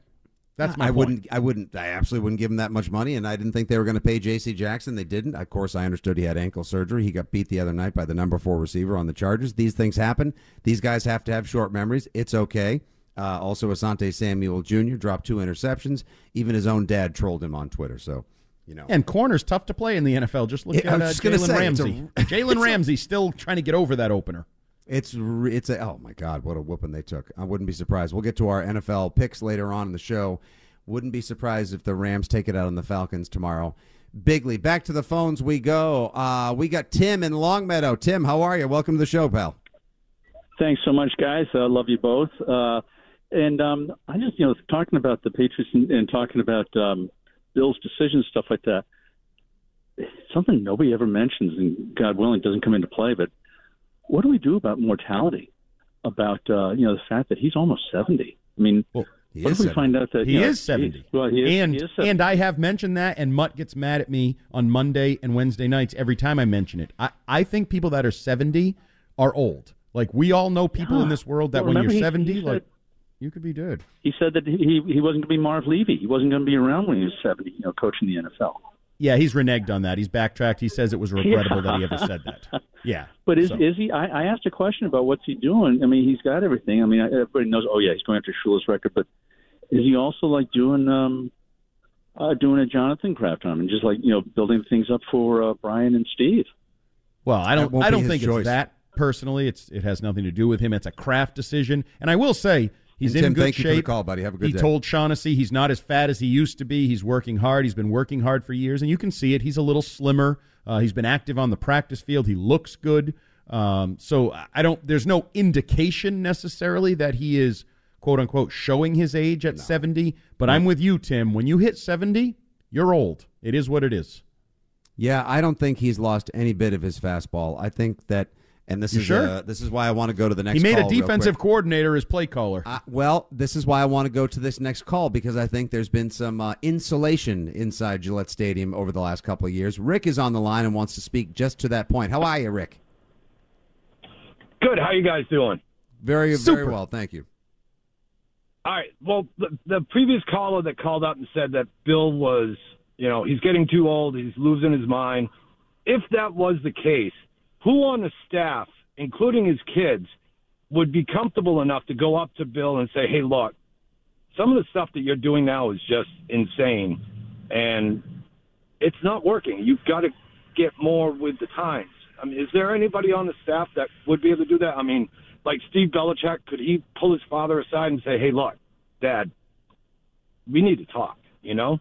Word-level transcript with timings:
that's 0.57 0.77
my 0.77 0.85
I 0.85 0.89
point. 0.89 0.97
wouldn't. 0.97 1.27
I 1.33 1.39
wouldn't. 1.39 1.75
I 1.77 1.89
absolutely 1.89 2.25
wouldn't 2.25 2.39
give 2.41 2.51
him 2.51 2.57
that 2.59 2.71
much 2.71 2.91
money, 2.91 3.17
and 3.17 3.27
I 3.27 3.37
didn't 3.37 3.53
think 3.53 3.69
they 3.69 3.79
were 3.79 3.85
going 3.85 3.97
to 3.97 4.01
pay 4.01 4.19
J.C. 4.19 4.53
Jackson. 4.55 4.95
They 4.95 5.05
didn't. 5.05 5.35
Of 5.35 5.51
course, 5.51 5.75
I 5.75 5.85
understood 5.85 6.17
he 6.17 6.25
had 6.25 6.37
ankle 6.37 6.65
surgery. 6.65 7.03
He 7.03 7.11
got 7.13 7.31
beat 7.31 7.49
the 7.49 7.61
other 7.61 7.73
night 7.73 7.95
by 7.95 8.05
the 8.05 8.15
number 8.15 8.39
four 8.39 8.59
receiver 8.59 8.97
on 8.97 9.07
the 9.07 9.13
Chargers. 9.13 9.55
These 9.55 9.75
things 9.75 9.97
happen. 9.97 10.33
These 10.63 10.81
guys 10.81 11.05
have 11.05 11.25
to 11.25 11.33
have 11.33 11.49
short 11.49 11.73
memories. 11.73 12.07
It's 12.15 12.35
okay. 12.35 12.83
Uh, 13.17 13.39
also, 13.41 13.71
Asante 13.71 14.13
Samuel 14.13 14.63
Jr. 14.63 14.97
dropped 14.97 15.27
two 15.27 15.37
interceptions. 15.37 16.03
Even 16.35 16.55
his 16.55 16.67
own 16.67 16.85
dad 16.87 17.15
trolled 17.15 17.43
him 17.45 17.55
on 17.55 17.69
Twitter. 17.71 17.97
So, 17.99 18.25
you 18.67 18.75
know, 18.75 18.87
And 18.89 19.07
corner's 19.07 19.43
tough 19.45 19.67
to 19.67 19.75
play 19.75 19.97
in 19.97 20.03
the 20.05 20.15
NFL. 20.17 20.49
Just 20.49 20.67
look 20.67 20.77
Yeah, 20.83 20.95
at 20.95 21.03
uh, 21.03 21.05
Jalen 21.13 21.49
a- 21.49 21.53
Ramsey. 21.59 22.09
Jalen 22.17 22.61
Ramsey 22.63 22.97
still 22.97 23.31
trying 23.31 23.57
to 23.57 23.63
get 23.63 23.75
over 23.75 23.95
that 23.97 24.11
opener. 24.11 24.47
It's 24.87 25.15
it's 25.17 25.71
a 25.71 25.79
oh 25.81 25.99
my 26.03 26.13
god, 26.13 26.45
what 26.45 26.57
a 26.57 26.61
whooping 26.61 26.93
they 26.93 27.03
took. 27.03 27.31
I 27.39 27.45
wouldn't 27.45 27.67
be 27.67 27.73
surprised. 27.73 28.13
We'll 28.13 28.23
get 28.23 28.37
to 28.37 28.49
our 28.49 28.63
NFL 28.63 29.15
picks 29.15 29.41
later 29.41 29.73
on 29.73 29.87
in 29.87 29.93
the 29.93 29.99
show. 29.99 30.41
Wouldn't 30.87 31.13
be 31.13 31.23
surprised 31.23 31.73
if 31.73 31.83
the 31.85 31.95
Rams 31.95 32.29
take 32.29 32.49
it 32.49 32.57
out 32.57 32.67
on 32.67 32.75
the 32.75 32.83
Falcons 32.83 33.31
tomorrow. 33.31 33.75
Bigly, 34.23 34.61
back 34.61 34.85
to 34.85 34.93
the 34.93 35.03
phones 35.03 35.43
we 35.43 35.59
go. 35.59 36.09
Uh, 36.09 36.55
we 36.57 36.69
got 36.69 36.91
Tim 36.91 37.23
in 37.23 37.33
Longmeadow. 37.33 37.97
Tim, 37.97 38.25
how 38.25 38.43
are 38.43 38.59
you? 38.59 38.69
Welcome 38.69 38.95
to 38.95 38.99
the 38.99 39.07
show, 39.07 39.29
pal. 39.29 39.57
Thanks 40.59 40.83
so 40.85 40.93
much, 40.93 41.13
guys. 41.19 41.47
I 41.55 41.67
love 41.67 41.89
you 41.89 41.99
both. 41.99 42.29
Uh, 42.47 42.83
and 43.33 43.61
um, 43.61 43.93
I 44.07 44.19
just, 44.19 44.39
you 44.39 44.47
know, 44.47 44.55
talking 44.71 44.99
about 44.99 45.23
the 45.23 45.31
Patriots 45.31 45.71
and, 45.73 45.91
and 45.91 46.09
talking 46.09 46.41
about 46.41 46.69
um, 46.77 47.11
Bill's 47.55 47.79
decisions, 47.79 48.27
stuff 48.31 48.45
like 48.51 48.63
that. 48.63 48.85
something 50.33 50.63
nobody 50.63 50.93
ever 50.93 51.07
mentions, 51.07 51.59
and 51.59 51.95
God 51.97 52.17
willing 52.17 52.41
doesn't 52.41 52.63
come 52.63 52.75
into 52.75 52.87
play. 52.87 53.15
But 53.15 53.31
what 54.09 54.23
do 54.23 54.29
we 54.29 54.39
do 54.39 54.57
about 54.57 54.81
mortality? 54.81 55.51
About 56.05 56.41
uh, 56.51 56.71
you 56.73 56.85
know 56.87 56.95
the 56.95 57.01
fact 57.09 57.31
that 57.31 57.39
he's 57.39 57.57
almost 57.57 57.83
seventy. 57.91 58.37
I 58.59 58.63
mean, 58.63 58.85
well, 58.93 59.07
what 59.33 59.53
if 59.53 59.59
we 59.59 59.65
70. 59.67 59.75
find 59.75 59.97
out 59.97 60.13
that 60.13 60.27
he 60.27 60.35
you 60.35 60.41
know, 60.41 60.47
is 60.49 60.61
70 60.61 60.91
he- 60.99 61.05
well, 61.13 61.29
he 61.29 61.43
is, 61.43 61.61
and 61.63 61.73
he 61.75 61.79
is 61.81 61.91
70. 61.97 62.09
and 62.11 62.21
I 62.21 62.37
have 62.37 62.57
mentioned 62.59 62.97
that 62.99 63.19
and 63.19 63.35
Mutt 63.35 63.57
gets 63.57 63.75
mad 63.75 64.01
at 64.01 64.09
me 64.09 64.37
on 64.53 64.71
Monday 64.71 65.19
and 65.25 65.35
Wednesday 65.35 65.67
nights 65.67 65.93
every 65.99 66.15
time 66.15 66.39
I 66.39 66.45
mention 66.45 66.79
it 66.79 66.93
I, 67.01 67.11
I 67.27 67.43
think 67.43 67.69
people 67.69 67.91
that 67.91 68.07
are 68.07 68.13
70 68.13 68.77
are 69.19 69.35
old 69.35 69.73
like 69.93 70.15
we 70.15 70.31
all 70.31 70.51
know 70.51 70.69
people 70.69 71.03
in 71.03 71.09
this 71.09 71.27
world 71.27 71.51
that 71.51 71.65
Well, 71.65 71.75
when 71.75 71.83
you're 71.83 71.93
he- 71.93 71.99
70 72.01 72.33
he 72.33 72.39
said- 72.41 72.45
like 72.45 72.65
you 73.19 73.33
could 73.33 73.43
be 73.43 73.53
dead 73.53 73.83
he 74.03 74.13
said 74.21 74.35
that 74.35 74.47
he 74.47 74.81
he 74.87 75.01
wasn't 75.01 75.23
going 75.23 75.23
to 75.23 75.27
be 75.27 75.39
Marv 75.39 75.67
Levy. 75.67 75.97
He 75.97 76.07
wasn't 76.07 76.31
going 76.31 76.43
to 76.43 76.47
be 76.47 76.55
around 76.55 76.87
when 76.87 76.99
he 76.99 77.05
was 77.05 77.15
seventy. 77.21 77.51
You 77.53 77.61
know, 77.65 77.73
coaching 77.73 78.07
the 78.07 78.17
NFL. 78.17 78.55
Yeah 78.99 79.17
he's 79.17 79.35
reneged 79.35 79.71
on 79.71 79.83
that 79.83 79.99
he's 79.99 80.09
backtracked 80.09 80.61
he 80.61 80.69
says 80.69 80.93
it 80.93 81.01
was 81.01 81.13
regrettable 81.13 81.63
that 81.63 81.79
he 81.79 81.85
ever 81.85 81.99
said 81.99 82.23
that 82.25 82.63
yeah 82.85 83.07
But 83.27 83.39
is 83.39 83.49
so- 83.49 83.57
is 83.57 83.75
he? 83.77 83.91
I, 83.91 84.07
I 84.07 84.23
asked 84.25 84.45
a 84.47 84.51
question 84.51 84.87
about 84.87 85.07
what's 85.07 85.23
he 85.25 85.35
doing. 85.35 85.81
I 85.83 85.87
mean, 85.87 86.07
he's 86.07 86.21
got 86.21 86.45
everything. 86.45 86.83
I 86.83 86.87
mean, 86.87 87.01
everybody 87.01 87.49
knows. 87.49 87.65
Oh 87.71 87.79
yeah, 87.79 87.93
he's 87.95 88.03
going 88.03 88.19
after 88.19 88.35
Shula's 88.45 88.69
record, 88.69 88.93
but 88.95 89.07
is 89.71 89.81
he 89.83 89.97
also 89.97 90.27
like 90.27 90.53
doing 90.53 90.89
um 90.89 91.33
uh 92.17 92.35
doing 92.35 92.61
a 92.61 92.67
Jonathan 92.67 93.15
Kraft 93.15 93.47
on 93.47 93.53
him 93.53 93.61
and 93.61 93.71
just 93.71 93.83
like 93.83 93.97
you 94.03 94.11
know 94.11 94.21
building 94.21 94.63
things 94.69 94.91
up 94.93 95.01
for 95.11 95.43
uh, 95.43 95.55
Brian 95.55 95.95
and 95.95 96.07
Steve? 96.13 96.45
Well, 97.25 97.41
I 97.41 97.55
don't. 97.55 97.75
I 97.83 97.89
don't 97.91 98.07
think 98.07 98.23
choice. 98.23 98.41
it's 98.41 98.47
that 98.47 98.75
personally. 98.95 99.49
It's 99.49 99.71
it 99.71 99.83
has 99.85 100.03
nothing 100.03 100.25
to 100.25 100.31
do 100.31 100.47
with 100.47 100.61
him. 100.61 100.75
It's 100.75 100.87
a 100.87 100.93
Kraft 100.93 101.35
decision, 101.35 101.85
and 102.03 102.11
I 102.11 102.17
will 102.17 102.35
say 102.35 102.71
he's 102.99 103.15
And 103.15 103.19
in 103.19 103.23
Tim, 103.25 103.33
good 103.35 103.43
thank 103.43 103.59
you 103.59 103.63
shape. 103.63 103.71
for 103.73 103.77
the 103.77 103.83
call, 103.83 104.05
buddy. 104.05 104.23
Have 104.23 104.35
a 104.35 104.39
good 104.39 104.47
he 104.47 104.53
day. 104.53 104.59
told 104.59 104.85
Shaughnessy 104.85 105.35
he's 105.35 105.53
not 105.53 105.71
as 105.71 105.81
fat 105.81 106.11
as 106.11 106.21
he 106.21 106.27
used 106.27 106.59
to 106.59 106.65
be. 106.65 106.87
He's 106.89 107.03
working 107.05 107.39
hard. 107.39 107.65
He's 107.65 107.75
been 107.75 107.91
working 107.91 108.21
hard 108.21 108.45
for 108.45 108.53
years, 108.53 108.83
and 108.83 108.91
you 108.91 108.99
can 108.99 109.11
see 109.11 109.35
it. 109.35 109.43
He's 109.43 109.57
a 109.57 109.63
little 109.63 109.83
slimmer. 109.83 110.41
Uh, 110.67 110.79
he's 110.79 110.93
been 110.93 111.05
active 111.05 111.39
on 111.39 111.51
the 111.51 111.57
practice 111.57 112.01
field. 112.01 112.27
He 112.27 112.35
looks 112.35 112.77
good. 112.77 113.15
Um, 113.51 113.99
so 113.99 114.35
I 114.55 114.63
don't. 114.63 114.85
There's 114.87 115.07
no 115.07 115.27
indication 115.35 116.23
necessarily 116.23 116.95
that 116.95 117.17
he 117.17 117.39
is 117.39 117.65
quote 118.01 118.21
unquote 118.21 118.53
showing 118.53 118.95
his 118.95 119.15
age 119.15 119.45
at 119.45 119.59
70. 119.59 120.15
But 120.39 120.49
I'm 120.51 120.65
with 120.65 120.81
you, 120.81 120.99
Tim. 120.99 121.35
When 121.35 121.47
you 121.47 121.59
hit 121.59 121.77
70, 121.79 122.37
you're 122.71 122.95
old. 122.95 123.27
It 123.43 123.55
is 123.55 123.69
what 123.69 123.85
it 123.85 123.93
is. 123.93 124.23
Yeah, 124.97 125.25
I 125.27 125.41
don't 125.41 125.59
think 125.59 125.79
he's 125.79 125.99
lost 125.99 126.31
any 126.33 126.53
bit 126.53 126.73
of 126.73 126.83
his 126.83 127.01
fastball. 127.01 127.61
I 127.61 127.69
think 127.69 128.07
that, 128.07 128.29
and 128.67 128.83
this 128.83 128.95
You 128.95 129.01
is 129.01 129.07
sure? 129.07 129.29
uh, 129.29 129.43
this 129.43 129.61
is 129.61 129.71
why 129.71 129.87
I 129.87 129.91
want 129.91 130.11
to 130.11 130.15
go 130.15 130.29
to 130.29 130.35
the 130.35 130.43
next. 130.43 130.61
Call. 130.63 130.69
He 130.69 130.75
made 130.75 130.79
a 130.79 130.83
call 130.83 130.91
real 130.91 131.01
defensive 131.01 131.39
coordinator 131.39 131.95
his 131.95 132.05
play 132.05 132.27
caller. 132.27 132.63
Uh, 132.65 132.79
well, 132.87 133.27
this 133.31 133.57
is 133.57 133.67
why 133.67 133.83
I 133.83 133.85
want 133.85 134.07
to 134.07 134.11
go 134.11 134.27
to 134.27 134.41
this 134.41 134.61
next 134.61 134.87
call 134.87 135.11
because 135.11 135.37
I 135.37 135.47
think 135.47 135.71
there's 135.71 135.89
been 135.89 136.11
some 136.11 136.41
uh, 136.41 136.55
insulation 136.63 137.49
inside 137.49 138.03
Gillette 138.03 138.31
Stadium 138.31 138.75
over 138.75 138.91
the 138.93 139.01
last 139.01 139.23
couple 139.23 139.47
of 139.47 139.53
years. 139.53 139.79
Rick 139.79 140.07
is 140.07 140.19
on 140.19 140.33
the 140.33 140.41
line 140.41 140.65
and 140.65 140.75
wants 140.75 140.95
to 140.95 141.01
speak 141.01 141.35
just 141.35 141.59
to 141.61 141.69
that 141.69 141.89
point. 141.89 142.11
How 142.11 142.23
are 142.23 142.39
you, 142.39 142.51
Rick? 142.51 142.79
Good. 144.61 144.79
How 144.79 144.93
you 144.93 145.03
guys 145.03 145.25
doing? 145.29 145.61
Very, 146.03 146.35
very 146.37 146.67
well, 146.67 146.87
thank 146.87 147.13
you. 147.13 147.27
All 148.65 148.73
right. 148.73 148.91
Well, 149.03 149.27
the, 149.37 149.59
the 149.67 149.81
previous 149.91 150.23
caller 150.31 150.63
that 150.63 150.79
called 150.79 151.05
up 151.05 151.17
and 151.17 151.29
said 151.35 151.53
that 151.53 151.67
Bill 151.85 152.13
was, 152.13 152.57
you 152.97 153.09
know, 153.09 153.25
he's 153.25 153.41
getting 153.41 153.67
too 153.71 153.89
old, 153.89 154.17
he's 154.17 154.33
losing 154.37 154.73
his 154.73 154.89
mind. 154.89 155.29
If 155.85 156.03
that 156.13 156.35
was 156.35 156.57
the 156.65 156.73
case, 156.73 157.13
who 157.65 157.83
on 157.85 158.03
the 158.03 158.13
staff, 158.29 158.69
including 158.99 159.47
his 159.47 159.59
kids, 159.75 160.07
would 160.71 160.93
be 160.93 161.05
comfortable 161.05 161.63
enough 161.63 161.85
to 161.87 161.95
go 161.95 162.15
up 162.17 162.33
to 162.37 162.45
Bill 162.45 162.79
and 162.79 162.89
say, 162.95 163.07
"Hey, 163.09 163.23
look, 163.23 163.55
some 164.37 164.51
of 164.57 164.63
the 164.63 164.69
stuff 164.71 164.91
that 164.93 165.01
you're 165.01 165.17
doing 165.17 165.45
now 165.45 165.71
is 165.71 165.81
just 165.89 166.11
insane, 166.29 167.01
and 167.51 168.03
it's 168.81 169.03
not 169.03 169.25
working. 169.25 169.59
You've 169.65 169.85
got 169.87 170.01
to 170.01 170.11
get 170.55 170.73
more 170.81 171.11
with 171.11 171.39
the 171.39 171.47
times." 171.49 171.91
I 172.23 172.27
mean, 172.27 172.39
is 172.39 172.49
there 172.53 172.75
anybody 172.75 173.13
on 173.13 173.27
the 173.27 173.35
staff 173.43 173.69
that 173.77 173.89
would 174.07 174.21
be 174.21 174.29
able 174.31 174.45
to 174.45 174.49
do 174.49 174.59
that? 174.59 174.77
I 174.77 174.83
mean, 174.83 175.09
like 175.45 175.61
Steve 175.71 175.89
Belichick, 175.91 176.45
could 176.47 176.61
he 176.61 176.83
pull 176.99 177.13
his 177.13 177.23
father 177.29 177.61
aside 177.61 177.93
and 177.93 178.03
say, 178.05 178.19
"Hey, 178.19 178.31
look, 178.31 178.55
Dad, 179.01 179.31
we 180.51 180.61
need 180.63 180.79
to 180.79 180.87
talk," 180.87 181.19
you 181.43 181.55
know? 181.55 181.81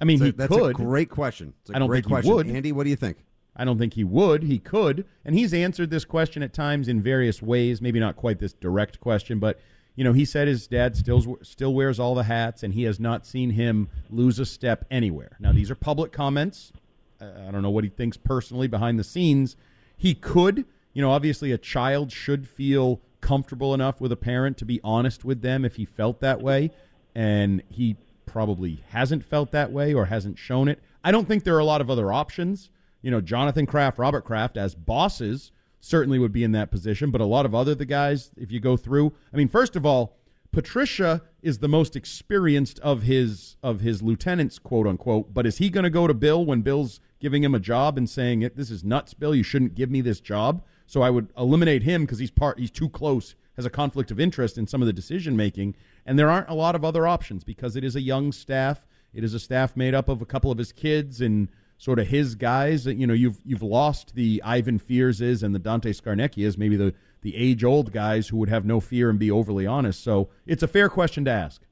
I 0.00 0.04
mean, 0.04 0.18
So 0.18 0.24
he 0.26 0.30
that's 0.30 0.54
could. 0.54 0.70
a 0.70 0.74
great 0.74 1.10
question. 1.10 1.54
It's 1.60 1.70
a 1.70 1.76
I 1.76 1.78
don't 1.80 1.88
great 1.88 2.04
think 2.04 2.12
question. 2.12 2.30
he 2.30 2.34
would. 2.36 2.46
Andy, 2.48 2.72
what 2.72 2.84
do 2.84 2.90
you 2.90 2.96
think? 2.96 3.18
I 3.58 3.64
don't 3.64 3.78
think 3.78 3.94
he 3.94 4.04
would. 4.04 4.44
He 4.44 4.58
could, 4.58 5.04
and 5.24 5.34
he's 5.34 5.52
answered 5.52 5.90
this 5.90 6.04
question 6.04 6.42
at 6.42 6.52
times 6.52 6.86
in 6.86 7.02
various 7.02 7.42
ways. 7.42 7.82
Maybe 7.82 7.98
not 7.98 8.16
quite 8.16 8.38
this 8.38 8.52
direct 8.52 9.00
question, 9.00 9.40
but 9.40 9.58
you 9.96 10.04
know, 10.04 10.12
he 10.12 10.24
said 10.24 10.46
his 10.46 10.68
dad 10.68 10.96
still 10.96 11.38
still 11.42 11.74
wears 11.74 11.98
all 11.98 12.14
the 12.14 12.22
hats, 12.22 12.62
and 12.62 12.72
he 12.72 12.84
has 12.84 13.00
not 13.00 13.26
seen 13.26 13.50
him 13.50 13.88
lose 14.10 14.38
a 14.38 14.46
step 14.46 14.84
anywhere. 14.92 15.36
Now, 15.40 15.50
these 15.50 15.72
are 15.72 15.74
public 15.74 16.12
comments. 16.12 16.72
I 17.20 17.50
don't 17.50 17.62
know 17.62 17.70
what 17.70 17.82
he 17.82 17.90
thinks 17.90 18.16
personally 18.16 18.68
behind 18.68 18.96
the 18.96 19.04
scenes. 19.04 19.56
He 19.96 20.14
could, 20.14 20.64
you 20.92 21.02
know, 21.02 21.10
obviously 21.10 21.50
a 21.50 21.58
child 21.58 22.12
should 22.12 22.46
feel 22.46 23.00
comfortable 23.20 23.74
enough 23.74 24.00
with 24.00 24.12
a 24.12 24.16
parent 24.16 24.56
to 24.58 24.64
be 24.64 24.80
honest 24.84 25.24
with 25.24 25.42
them 25.42 25.64
if 25.64 25.74
he 25.74 25.84
felt 25.84 26.20
that 26.20 26.40
way, 26.40 26.70
and 27.12 27.60
he 27.68 27.96
probably 28.24 28.84
hasn't 28.90 29.24
felt 29.24 29.50
that 29.50 29.72
way 29.72 29.92
or 29.92 30.04
hasn't 30.04 30.38
shown 30.38 30.68
it. 30.68 30.80
I 31.02 31.10
don't 31.10 31.26
think 31.26 31.42
there 31.42 31.56
are 31.56 31.60
a 31.60 31.64
lot 31.64 31.80
of 31.80 31.90
other 31.90 32.12
options. 32.12 32.70
You 33.02 33.10
know, 33.10 33.20
Jonathan 33.20 33.66
Kraft, 33.66 33.98
Robert 33.98 34.24
Kraft, 34.24 34.56
as 34.56 34.74
bosses, 34.74 35.52
certainly 35.80 36.18
would 36.18 36.32
be 36.32 36.44
in 36.44 36.52
that 36.52 36.70
position, 36.70 37.10
but 37.10 37.20
a 37.20 37.26
lot 37.26 37.46
of 37.46 37.54
other 37.54 37.74
the 37.74 37.84
guys, 37.84 38.30
if 38.36 38.50
you 38.50 38.60
go 38.60 38.76
through, 38.76 39.12
I 39.32 39.36
mean, 39.36 39.48
first 39.48 39.76
of 39.76 39.86
all, 39.86 40.16
Patricia 40.50 41.22
is 41.42 41.58
the 41.58 41.68
most 41.68 41.94
experienced 41.94 42.78
of 42.80 43.02
his 43.02 43.56
of 43.62 43.80
his 43.80 44.02
lieutenants, 44.02 44.58
quote 44.58 44.86
unquote. 44.86 45.34
But 45.34 45.46
is 45.46 45.58
he 45.58 45.68
going 45.68 45.84
to 45.84 45.90
go 45.90 46.06
to 46.06 46.14
Bill 46.14 46.44
when 46.44 46.62
Bill's 46.62 47.00
giving 47.20 47.44
him 47.44 47.54
a 47.54 47.60
job 47.60 47.98
and 47.98 48.08
saying, 48.08 48.48
"This 48.54 48.70
is 48.70 48.82
nuts, 48.82 49.12
Bill. 49.14 49.34
You 49.34 49.42
shouldn't 49.42 49.74
give 49.74 49.90
me 49.90 50.00
this 50.00 50.20
job"? 50.20 50.62
So 50.86 51.02
I 51.02 51.10
would 51.10 51.28
eliminate 51.36 51.82
him 51.82 52.02
because 52.02 52.18
he's 52.18 52.30
part. 52.30 52.58
He's 52.58 52.70
too 52.70 52.88
close. 52.88 53.34
Has 53.56 53.66
a 53.66 53.70
conflict 53.70 54.10
of 54.10 54.18
interest 54.18 54.56
in 54.56 54.66
some 54.66 54.80
of 54.80 54.86
the 54.86 54.92
decision 54.92 55.36
making, 55.36 55.74
and 56.06 56.18
there 56.18 56.30
aren't 56.30 56.48
a 56.48 56.54
lot 56.54 56.74
of 56.74 56.84
other 56.84 57.06
options 57.06 57.44
because 57.44 57.76
it 57.76 57.84
is 57.84 57.94
a 57.94 58.00
young 58.00 58.32
staff. 58.32 58.86
It 59.12 59.24
is 59.24 59.34
a 59.34 59.40
staff 59.40 59.76
made 59.76 59.94
up 59.94 60.08
of 60.08 60.22
a 60.22 60.26
couple 60.26 60.50
of 60.50 60.58
his 60.58 60.72
kids 60.72 61.20
and 61.20 61.48
sort 61.78 61.98
of 61.98 62.08
his 62.08 62.34
guys. 62.34 62.84
You 62.84 63.06
know, 63.06 63.14
you've 63.14 63.38
you've 63.44 63.62
lost 63.62 64.14
the 64.14 64.42
Ivan 64.44 64.78
Fearses 64.78 65.42
and 65.42 65.54
the 65.54 65.58
Dante 65.58 65.92
Scarnecchias, 65.92 66.58
maybe 66.58 66.76
the 66.76 66.92
the 67.22 67.34
age 67.36 67.64
old 67.64 67.92
guys 67.92 68.28
who 68.28 68.36
would 68.36 68.48
have 68.48 68.64
no 68.64 68.80
fear 68.80 69.08
and 69.08 69.18
be 69.18 69.30
overly 69.30 69.66
honest. 69.66 70.02
So 70.02 70.28
it's 70.46 70.62
a 70.62 70.68
fair 70.68 70.88
question 70.88 71.24
to 71.24 71.30
ask. 71.30 71.62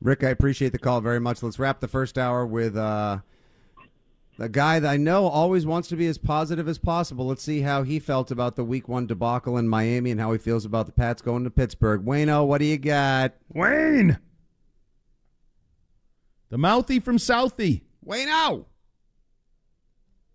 Rick, 0.00 0.22
I 0.22 0.28
appreciate 0.28 0.70
the 0.70 0.78
call 0.78 1.00
very 1.00 1.18
much. 1.18 1.42
Let's 1.42 1.58
wrap 1.58 1.80
the 1.80 1.88
first 1.88 2.16
hour 2.16 2.46
with 2.46 2.76
uh, 2.76 3.18
a 4.38 4.48
guy 4.48 4.78
that 4.78 4.88
I 4.88 4.96
know 4.96 5.26
always 5.26 5.66
wants 5.66 5.88
to 5.88 5.96
be 5.96 6.06
as 6.06 6.18
positive 6.18 6.68
as 6.68 6.78
possible. 6.78 7.26
Let's 7.26 7.42
see 7.42 7.62
how 7.62 7.82
he 7.82 7.98
felt 7.98 8.30
about 8.30 8.54
the 8.54 8.64
Week 8.64 8.88
One 8.88 9.06
debacle 9.06 9.58
in 9.58 9.68
Miami 9.68 10.12
and 10.12 10.20
how 10.20 10.30
he 10.30 10.38
feels 10.38 10.64
about 10.64 10.86
the 10.86 10.92
Pats 10.92 11.20
going 11.20 11.42
to 11.44 11.50
Pittsburgh. 11.50 12.04
Wayno, 12.04 12.46
what 12.46 12.58
do 12.58 12.64
you 12.64 12.78
got? 12.78 13.34
Wayne, 13.52 14.18
the 16.48 16.58
mouthy 16.58 17.00
from 17.00 17.18
Southie, 17.18 17.82
Wayno. 18.08 18.64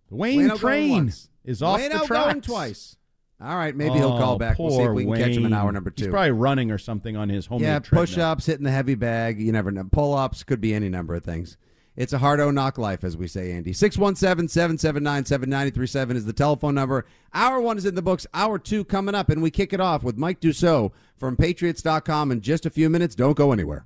the 0.09 0.15
Wayne 0.15 0.41
Wayno 0.41 0.57
train 0.59 1.13
is 1.43 1.61
off 1.61 1.79
Wayno 1.79 2.01
the 2.01 2.05
tracks. 2.07 2.25
going 2.25 2.41
twice. 2.41 2.97
All 3.41 3.57
right, 3.57 3.75
maybe 3.75 3.95
he'll 3.95 4.13
oh, 4.13 4.19
call 4.19 4.35
Oh, 4.35 4.37
back. 4.37 4.57
We'll 4.57 4.69
see 4.71 4.83
if 4.83 4.91
we 4.91 5.03
can 5.05 5.15
catch 5.15 5.31
him 5.31 5.45
in 5.45 5.53
hour 5.53 5.71
number 5.71 5.89
two. 5.89 6.05
He's 6.05 6.11
probably 6.11 6.31
running 6.31 6.71
or 6.71 6.77
something 6.77 7.17
on 7.17 7.27
his 7.27 7.45
home. 7.45 7.61
yeah, 7.61 7.79
push 7.79 8.17
ups, 8.17 8.45
hitting 8.45 8.63
the 8.63 8.71
heavy 8.71 8.95
bag. 8.95 9.41
You 9.41 9.51
never 9.51 9.69
know. 9.69 9.83
Pull 9.91 10.13
ups 10.13 10.43
could 10.43 10.61
be 10.61 10.73
any 10.73 10.87
number 10.87 11.13
of 11.15 11.23
things. 11.23 11.57
It's 11.95 12.13
a 12.13 12.17
hard 12.17 12.39
O 12.39 12.49
knock 12.49 12.77
life, 12.77 13.03
as 13.03 13.17
we 13.17 13.27
say, 13.27 13.51
Andy. 13.51 13.73
617 13.73 14.47
779 14.47 15.25
7937 15.25 16.17
is 16.17 16.25
the 16.25 16.33
telephone 16.33 16.73
number. 16.75 17.05
Hour 17.33 17.59
one 17.59 17.77
is 17.77 17.85
in 17.85 17.95
the 17.95 18.01
books. 18.01 18.25
Hour 18.33 18.57
two 18.57 18.85
coming 18.85 19.13
up, 19.13 19.29
and 19.29 19.43
we 19.43 19.51
kick 19.51 19.73
it 19.73 19.79
off 19.81 20.03
with 20.03 20.17
Mike 20.17 20.39
Dussault 20.39 20.91
from 21.17 21.35
Patriots.com 21.35 22.31
in 22.31 22.41
just 22.41 22.65
a 22.65 22.69
few 22.69 22.89
minutes. 22.89 23.13
Don't 23.13 23.37
go 23.37 23.51
anywhere. 23.51 23.85